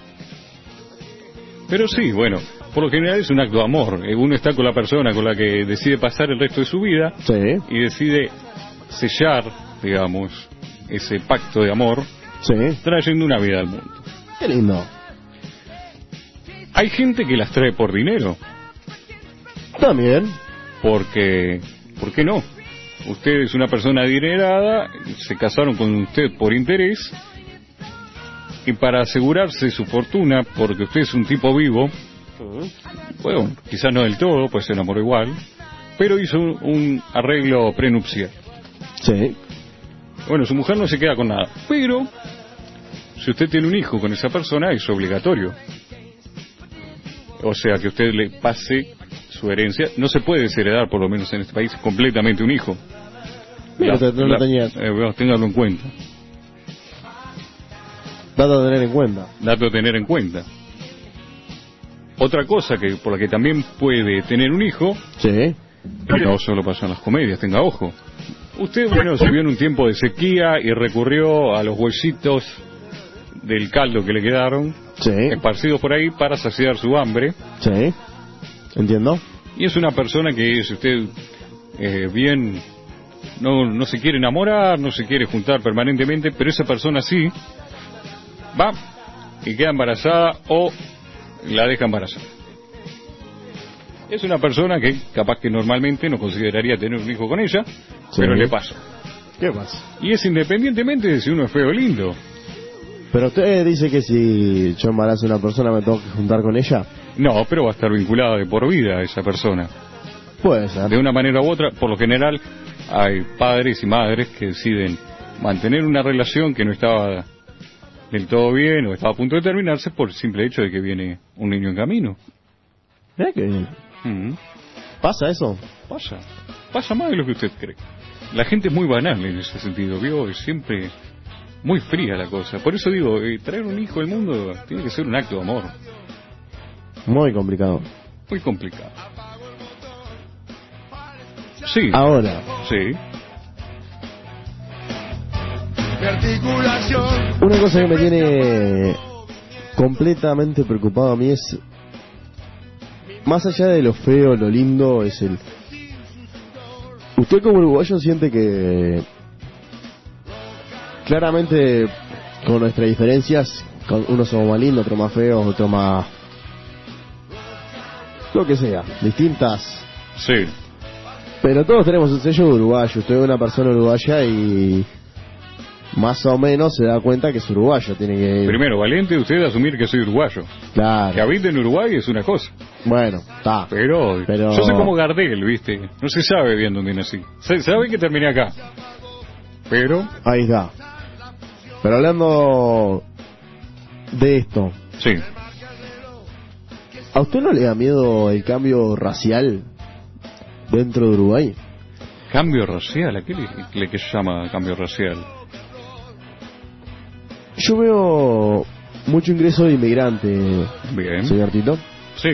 [1.69, 2.37] Pero sí, bueno,
[2.75, 4.01] por lo general es un acto de amor.
[4.09, 6.81] Eh, Uno está con la persona con la que decide pasar el resto de su
[6.81, 7.35] vida Sí,
[7.71, 8.29] y decide
[8.89, 9.45] sellar,
[9.83, 10.49] digamos,
[10.91, 12.03] ese pacto de amor
[12.47, 12.79] sí.
[12.83, 13.91] trayendo una vida al mundo.
[14.39, 14.85] Qué lindo.
[16.73, 18.37] Hay gente que las trae por dinero,
[19.79, 20.25] También.
[20.83, 21.61] porque,
[22.01, 22.43] ¿por qué no?
[23.07, 24.89] Usted es una persona adinerada,
[25.19, 27.13] se casaron con usted por interés,
[28.67, 31.89] y para asegurarse su fortuna, porque usted es un tipo vivo,
[33.23, 35.29] bueno, quizás no del todo, pues se enamoró igual,
[35.99, 38.31] pero hizo un, un arreglo prenupcial.
[39.03, 39.37] Sí.
[40.27, 42.07] Bueno, su mujer no se queda con nada, pero
[43.25, 45.53] si usted tiene un hijo con esa persona es obligatorio.
[47.43, 48.95] O sea, que usted le pase
[49.31, 49.89] su herencia.
[49.97, 52.77] No se puede desheredar, por lo menos en este país, completamente un hijo.
[53.79, 54.67] Mira, La- no lo la- tenía.
[54.67, 55.85] eh, téngalo en cuenta.
[58.37, 59.27] Dato a tener en cuenta.
[59.41, 60.45] Dato a tener en cuenta.
[62.19, 65.55] Otra cosa que por la que también puede tener un hijo, Sí.
[66.25, 67.93] no solo pasa en las comedias, tenga ojo.
[68.59, 72.45] Usted, bueno, se vio en un tiempo de sequía y recurrió a los huesitos
[73.45, 75.11] del caldo que le quedaron, Sí.
[75.33, 77.33] esparcidos por ahí para saciar su hambre.
[77.61, 77.93] Sí.
[78.77, 79.19] ¿Entiendo?
[79.57, 81.05] Y es una persona que, si usted
[81.79, 82.61] eh, bien
[83.41, 87.27] no, no se quiere enamorar, no se quiere juntar permanentemente, pero esa persona sí,
[88.61, 88.73] va
[89.45, 90.71] y queda embarazada o
[91.49, 92.25] la deja embarazada.
[94.11, 98.19] Es una persona que capaz que normalmente no consideraría tener un hijo con ella, Sí.
[98.19, 98.75] pero le pasa.
[99.41, 99.97] ¿Qué pasa?
[100.01, 102.15] Y es independientemente de si uno es feo o lindo.
[103.15, 106.57] Pero usted dice que si yo embarazo a una persona me tengo que juntar con
[106.57, 106.85] ella.
[107.17, 109.69] No, pero va a estar vinculada de por vida a esa persona.
[110.43, 110.91] Puede ser.
[110.91, 112.41] de una manera u otra, por lo general
[112.91, 114.99] hay padres y madres que deciden
[115.41, 117.25] mantener una relación que no estaba
[118.11, 120.81] del todo bien o estaba a punto de terminarse por el simple hecho de que
[120.81, 122.17] viene un niño en camino.
[123.17, 123.69] Que bien.
[124.03, 124.33] Mm,
[125.01, 125.57] ¿Pasa eso?
[125.89, 126.19] Pasa,
[126.73, 127.77] pasa más de lo que usted cree.
[128.35, 130.29] La gente es muy banal en ese sentido, ¿vio?
[130.29, 130.91] Es siempre
[131.65, 132.59] muy fría la cosa.
[132.59, 135.41] Por eso digo, eh, traer un hijo al mundo tiene que ser un acto de
[135.43, 135.65] amor.
[137.07, 137.81] Muy complicado.
[138.31, 138.91] Muy complicado.
[141.73, 142.97] Sí, Ahora, sí.
[147.41, 148.95] una cosa que me tiene
[149.75, 151.59] completamente preocupado a mí es,
[153.25, 155.39] más allá de lo feo, lo lindo, es el...
[157.17, 159.03] Usted como uruguayo siente que
[161.07, 161.87] claramente
[162.47, 166.07] con nuestras diferencias, con unos somos más lindos, otros más feos, otros más...
[168.35, 169.81] Lo que sea, distintas
[170.17, 170.45] Sí,
[171.43, 173.01] Pero todos tenemos un sello uruguayo.
[173.01, 174.85] Usted es una persona uruguaya y
[175.97, 177.95] más o menos se da cuenta que es uruguayo.
[177.97, 178.45] Tiene que.
[178.47, 180.43] primero, valiente usted asumir que soy uruguayo.
[180.43, 181.23] Que Claro.
[181.23, 182.51] habite en Uruguay es una cosa,
[182.85, 183.67] Bueno, está.
[183.69, 185.79] pero, Pero- yo soy como Gardel, ¿viste?
[186.01, 187.21] No se sabe bien dónde nací.
[187.41, 188.53] Se sabe que terminé acá.
[189.71, 190.71] Pero, Ahí está.
[191.85, 193.03] Pero hablando
[194.13, 194.73] de esto.
[195.01, 195.11] Sí.
[197.13, 199.63] ¿A usted no le da miedo el cambio racial
[200.73, 201.55] dentro de Uruguay?
[202.33, 205.19] Cambio racial, ¿a qué le, le- que se llama cambio racial?
[207.59, 208.65] Yo veo
[209.07, 210.67] mucho ingreso de inmigrantes,
[210.97, 211.27] Bien.
[211.27, 211.77] señor Tito.
[212.17, 212.31] Sí.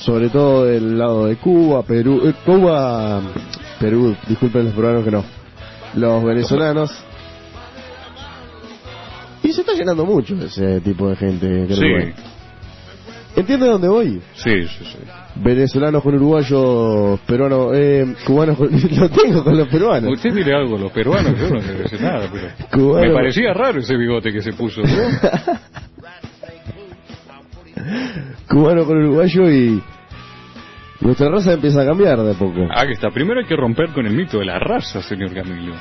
[0.00, 3.22] Sobre todo del lado de Cuba, Perú, eh, Cuba,
[3.80, 5.24] Perú, disculpen los peruanos que no,
[5.94, 6.92] los venezolanos.
[9.82, 11.46] Y llenando mucho ese tipo de gente.
[11.46, 11.84] en Sí.
[11.84, 12.14] Uruguay.
[13.34, 14.20] ¿Entiende dónde voy?
[14.34, 14.98] Sí, sí, sí.
[15.36, 18.68] Venezolanos con uruguayos, peruanos, eh, cubanos con,
[19.00, 20.12] lo tengo con los peruanos.
[20.12, 23.08] Usted dirá algo los peruanos, yo no le voy a decir nada, pero Cubano.
[23.08, 24.82] me parecía raro ese bigote que se puso.
[24.82, 24.88] ¿no?
[28.48, 29.82] Cubano con uruguayo y
[31.00, 32.68] nuestra raza empieza a cambiar de poco.
[32.70, 33.08] Ah, que está.
[33.10, 35.74] Primero hay que romper con el mito de la raza, señor Camilo.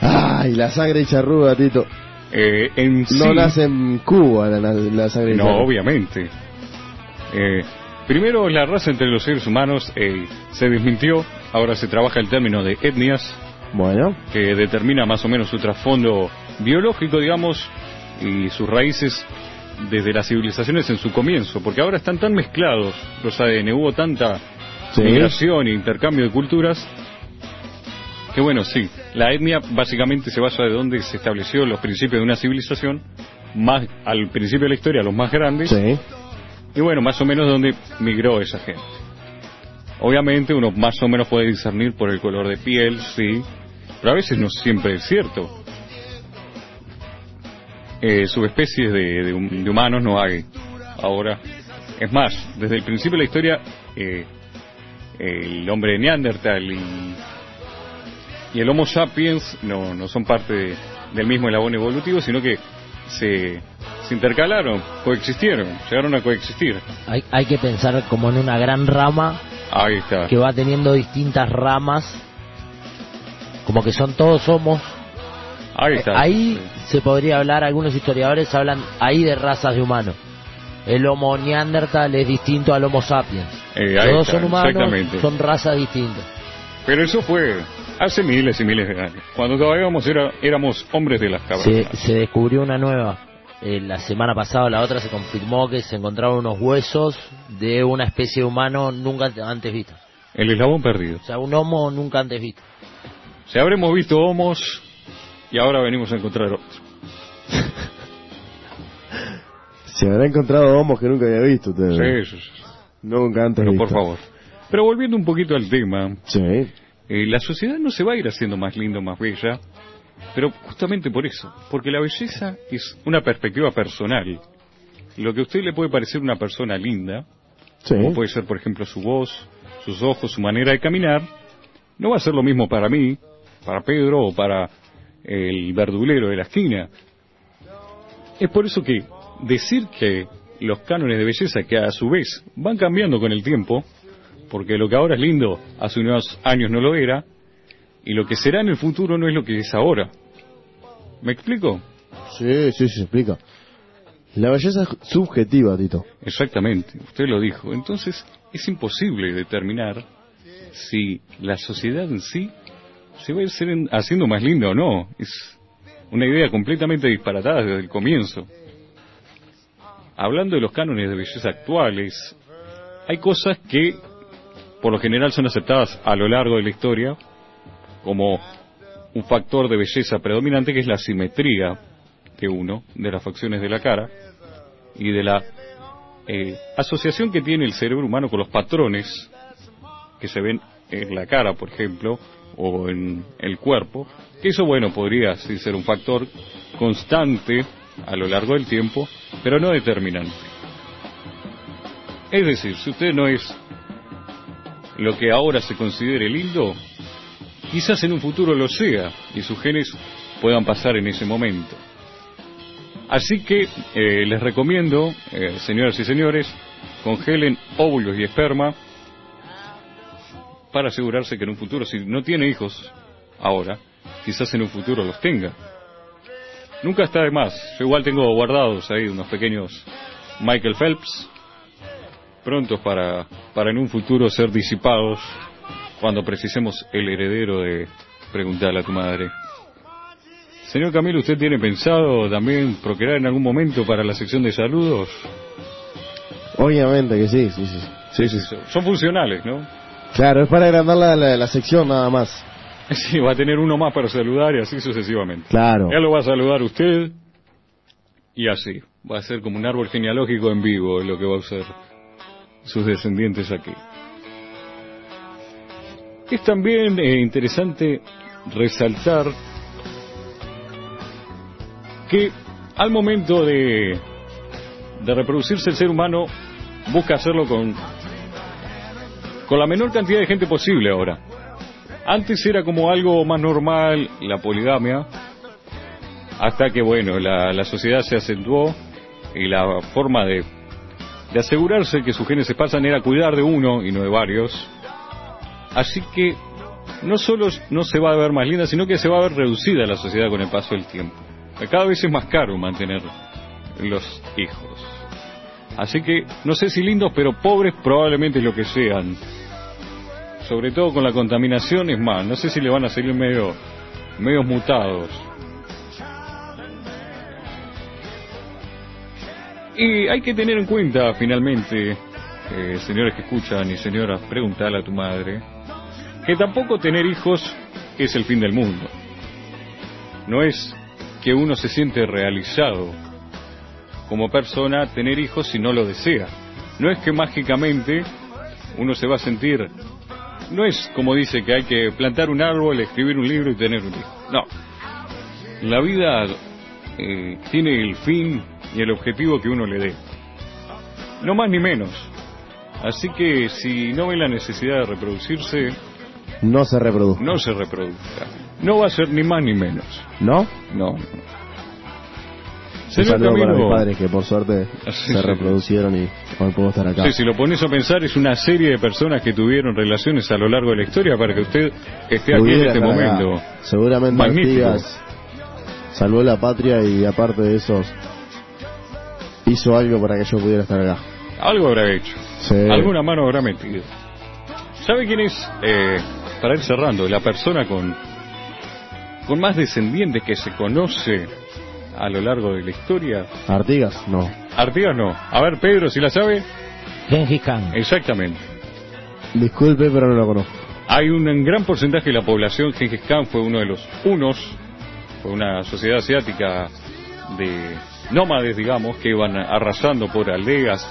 [0.00, 1.84] Ay, la sangre charruda, Tito.
[2.32, 6.30] Eh, en sí, No nace en Cuba la, la, la sangre No, obviamente.
[7.34, 7.60] Eh,
[8.06, 11.24] primero, la raza entre los seres humanos eh, se desmintió.
[11.52, 13.22] Ahora se trabaja el término de etnias,
[13.74, 16.30] Bueno, que determina más o menos su trasfondo
[16.60, 17.68] biológico, digamos,
[18.22, 19.26] y sus raíces
[19.90, 24.38] desde las civilizaciones en su comienzo, porque ahora están tan mezclados los ADN, hubo tanta
[24.92, 25.02] Sí.
[25.02, 26.86] migración e intercambio de culturas,
[28.34, 32.24] que bueno, sí, la etnia básicamente se basa de donde se estableció los principios de
[32.24, 33.02] una civilización,
[33.54, 35.98] más al principio de la historia, los más grandes, sí.
[36.74, 38.80] y bueno, más o menos donde migró esa gente.
[40.00, 43.42] Obviamente uno más o menos puede discernir por el color de piel, sí,
[44.00, 45.62] pero a veces no siempre es cierto.
[48.00, 50.44] Eh, subespecies de, de humanos no hay
[51.00, 51.38] ahora.
[52.00, 53.60] Es más, desde el principio de la historia,
[53.94, 54.24] eh,
[55.20, 57.14] el hombre de Neandertal y,
[58.54, 60.76] y el Homo sapiens no, no son parte de-
[61.14, 62.58] del mismo eslabón evolutivo, sino que
[63.08, 63.60] se,
[64.08, 66.78] se intercalaron, coexistieron, llegaron a coexistir.
[67.06, 69.40] Hay, hay que pensar como en una gran rama
[69.70, 70.26] Ahí está.
[70.28, 72.04] que va teniendo distintas ramas,
[73.66, 74.80] como que son todos homos.
[75.74, 76.18] Ahí está.
[76.20, 80.14] Ahí se podría hablar, algunos historiadores hablan ahí de razas de humanos.
[80.86, 83.46] El Homo neandertal es distinto al Homo sapiens.
[83.76, 86.24] Eh, Todos está, son humanos, son razas distintas.
[86.84, 87.56] Pero eso fue
[87.98, 91.48] hace miles y miles de años, cuando todavía éramos, era- éramos hombres de las Se,
[91.48, 91.98] cavernas.
[92.00, 93.18] se descubrió una nueva.
[93.60, 97.16] Eh, la semana pasada la otra se confirmó que se encontraron unos huesos
[97.60, 99.92] de una especie de humano nunca antes visto.
[100.34, 101.18] El eslabón perdido.
[101.22, 102.60] O sea, un homo nunca antes visto.
[103.46, 104.82] Se habremos visto homos
[105.52, 106.66] y ahora venimos a encontrar otro.
[109.84, 111.90] Se habrá encontrado homos que nunca había visto usted.
[112.24, 112.62] Sí, sí, sí.
[113.02, 114.18] Nunca antes Pero por favor.
[114.70, 116.40] Pero volviendo un poquito al tema, Sí.
[117.14, 119.60] Eh, la sociedad no se va a ir haciendo más linda o más bella,
[120.34, 124.40] pero justamente por eso, porque la belleza es una perspectiva personal.
[125.18, 127.26] Lo que a usted le puede parecer una persona linda,
[127.84, 127.94] Sí.
[127.96, 129.28] como puede ser por ejemplo su voz,
[129.84, 131.20] sus ojos, su manera de caminar,
[131.98, 133.18] no va a ser lo mismo para mí,
[133.66, 134.70] para Pedro o para
[135.22, 136.88] el verdulero de la esquina.
[138.40, 139.00] Es por eso que
[139.42, 140.26] decir que
[140.60, 143.84] los cánones de belleza que a su vez van cambiando con el tiempo,
[144.52, 147.24] porque lo que ahora es lindo hace unos años no lo era,
[148.04, 150.10] y lo que será en el futuro no es lo que es ahora.
[151.22, 151.80] ¿Me explico?
[152.36, 153.38] Sí, sí, se explica.
[154.34, 156.04] La belleza es subjetiva, Tito.
[156.20, 157.72] Exactamente, usted lo dijo.
[157.72, 160.04] Entonces es imposible determinar
[160.72, 162.50] si la sociedad en sí
[163.24, 165.08] se va a ir haciendo más linda o no.
[165.18, 165.58] Es
[166.10, 168.46] una idea completamente disparatada desde el comienzo.
[170.14, 172.36] Hablando de los cánones de belleza actuales,
[173.08, 174.11] hay cosas que
[174.82, 177.16] por lo general son aceptadas a lo largo de la historia
[178.02, 178.38] como
[179.14, 181.78] un factor de belleza predominante que es la simetría
[182.38, 184.08] de uno, de las facciones de la cara
[184.96, 185.42] y de la
[186.26, 189.30] eh, asociación que tiene el cerebro humano con los patrones
[190.20, 190.60] que se ven
[190.90, 192.18] en la cara, por ejemplo,
[192.56, 194.06] o en el cuerpo,
[194.40, 196.26] que eso, bueno, podría ser un factor
[196.78, 197.64] constante
[198.06, 199.08] a lo largo del tiempo,
[199.42, 200.32] pero no determinante.
[202.30, 203.42] Es decir, si usted no es
[204.98, 206.74] lo que ahora se considere lindo,
[207.70, 209.92] quizás en un futuro lo sea y sus genes
[210.40, 211.76] puedan pasar en ese momento.
[213.08, 216.52] Así que eh, les recomiendo, eh, señoras y señores,
[217.04, 218.74] congelen óvulos y esperma
[220.72, 222.90] para asegurarse que en un futuro, si no tiene hijos
[223.38, 223.78] ahora,
[224.24, 225.52] quizás en un futuro los tenga.
[226.82, 227.54] Nunca está de más.
[227.78, 229.84] Yo igual tengo guardados ahí unos pequeños
[230.40, 231.28] Michael Phelps,
[232.44, 235.18] prontos para, para en un futuro ser disipados
[236.00, 237.86] cuando precisemos el heredero de
[238.32, 239.30] preguntarle a tu madre.
[240.64, 245.08] Señor Camilo, ¿usted tiene pensado también procrear en algún momento para la sección de saludos?
[246.58, 247.78] Obviamente que sí, sí, sí.
[248.12, 248.56] Sí, sí.
[248.68, 249.66] Son funcionales, ¿no?
[250.14, 252.46] Claro, es para agrandar la, la, la sección nada más.
[252.92, 255.46] Sí, va a tener uno más para saludar y así sucesivamente.
[255.48, 255.88] Claro.
[255.90, 257.10] Él lo va a saludar usted
[258.34, 258.80] y así.
[259.10, 261.91] Va a ser como un árbol genealógico en vivo lo que va a usar
[262.64, 263.72] sus descendientes aquí.
[266.30, 268.00] Es también eh, interesante
[268.54, 269.26] resaltar
[272.08, 272.30] que
[272.76, 273.98] al momento de,
[275.04, 276.24] de reproducirse el ser humano
[276.92, 277.74] busca hacerlo con,
[279.46, 281.18] con la menor cantidad de gente posible ahora.
[282.06, 285.06] Antes era como algo más normal la poligamia,
[286.40, 288.74] hasta que bueno, la, la sociedad se acentuó
[289.34, 290.44] y la forma de,
[291.32, 294.68] de asegurarse que sus genes se pasan era cuidar de uno y no de varios.
[295.74, 296.34] Así que
[297.02, 299.32] no solo no se va a ver más linda, sino que se va a ver
[299.32, 301.14] reducida la sociedad con el paso del tiempo.
[301.70, 303.02] Cada vez es más caro mantener
[303.80, 304.86] los hijos.
[305.76, 309.16] Así que no sé si lindos, pero pobres probablemente lo que sean.
[310.48, 313.54] Sobre todo con la contaminación es más, no sé si le van a salir medio
[314.18, 315.08] medios mutados.
[319.76, 321.96] Y hay que tener en cuenta, finalmente,
[322.50, 325.42] eh, señores que escuchan y señoras, preguntale a tu madre,
[326.26, 327.42] que tampoco tener hijos
[327.98, 328.86] es el fin del mundo.
[330.28, 330.74] No es
[331.22, 332.92] que uno se siente realizado
[334.08, 336.26] como persona tener hijos si no lo desea.
[336.78, 338.02] No es que mágicamente
[338.78, 339.68] uno se va a sentir...
[340.50, 343.80] No es como dice que hay que plantar un árbol, escribir un libro y tener
[343.80, 344.28] un hijo.
[344.30, 344.44] No.
[345.62, 346.26] La vida
[346.98, 348.42] eh, tiene el fin
[348.74, 349.92] y el objetivo que uno le dé.
[351.22, 351.90] No más ni menos.
[352.82, 355.68] Así que si no ve la necesidad de reproducirse,
[356.42, 357.22] No se reproduce.
[357.22, 358.26] no se reproduzca.
[358.60, 359.84] No va a ser ni más ni menos.
[360.20, 360.46] ¿No?
[360.74, 360.96] No.
[362.94, 365.22] Un saludo para Camilo, mis padres que por suerte Sí, se sí.
[365.22, 366.08] reproducieron y
[366.38, 367.04] hoy puedo estar acá.
[367.04, 370.36] sí, si lo pones a pensar, es una serie de personas que tuvieron relaciones a
[370.36, 371.72] lo largo de la historia para que usted
[372.10, 372.86] esté aquí en este acá.
[372.86, 373.40] momento.
[373.62, 374.66] Seguramente Magnífico.
[374.68, 375.00] Artigas
[375.92, 377.80] salvó la patria y aparte de eso
[379.46, 380.98] hizo algo para que yo pudiera estar acá.
[381.40, 382.16] Algo habrá hecho.
[382.40, 382.54] Sí.
[382.70, 383.82] Alguna mano habrá metido.
[384.86, 385.96] ¿Sabe quién es, eh,
[386.40, 387.94] para ir cerrando, la persona con,
[389.26, 391.26] con más descendientes que se conoce
[391.96, 393.26] a lo largo de la historia?
[393.46, 394.28] Artigas, no.
[394.56, 395.10] Artigas no.
[395.10, 396.42] A ver, Pedro, si la sabe.
[397.08, 397.72] Gengis Khan.
[397.74, 398.38] Exactamente.
[399.34, 400.52] Disculpe, pero no lo conozco.
[400.88, 404.36] Hay un gran porcentaje de la población, Gengis Khan fue uno de los unos,
[405.22, 406.68] fue una sociedad asiática
[407.38, 407.76] de
[408.12, 410.86] nómades, digamos, que iban arrasando por aldeas,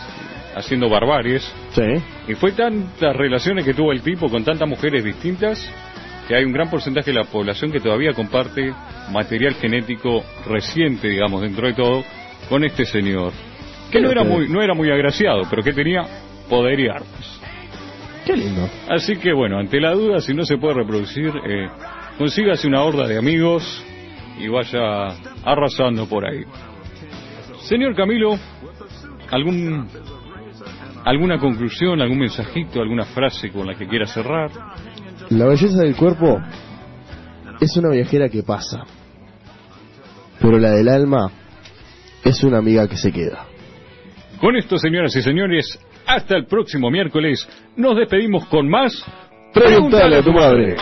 [0.55, 1.81] haciendo barbaries, Sí.
[2.27, 5.71] y fue tantas relaciones que tuvo el tipo con tantas mujeres distintas,
[6.27, 8.73] que hay un gran porcentaje de la población que todavía comparte
[9.11, 12.03] material genético reciente, digamos, dentro de todo,
[12.49, 13.31] con este señor,
[13.91, 16.03] que no era muy, no era muy agraciado, pero que tenía
[16.49, 17.39] poder y armas.
[18.25, 18.69] Qué lindo.
[18.89, 21.67] Así que bueno, ante la duda, si no se puede reproducir, eh,
[22.17, 23.83] consígase una horda de amigos
[24.39, 25.07] y vaya
[25.43, 26.43] arrasando por ahí.
[27.71, 28.37] Señor Camilo,
[29.29, 29.87] ¿algún,
[31.05, 34.51] ¿alguna conclusión, algún mensajito, alguna frase con la que quiera cerrar?
[35.29, 36.41] La belleza del cuerpo
[37.61, 38.83] es una viajera que pasa,
[40.41, 41.31] pero la del alma
[42.25, 43.45] es una amiga que se queda.
[44.41, 47.47] Con esto, señoras y señores, hasta el próximo miércoles.
[47.77, 49.01] Nos despedimos con más.
[49.53, 50.75] Pregúntale a tu madre.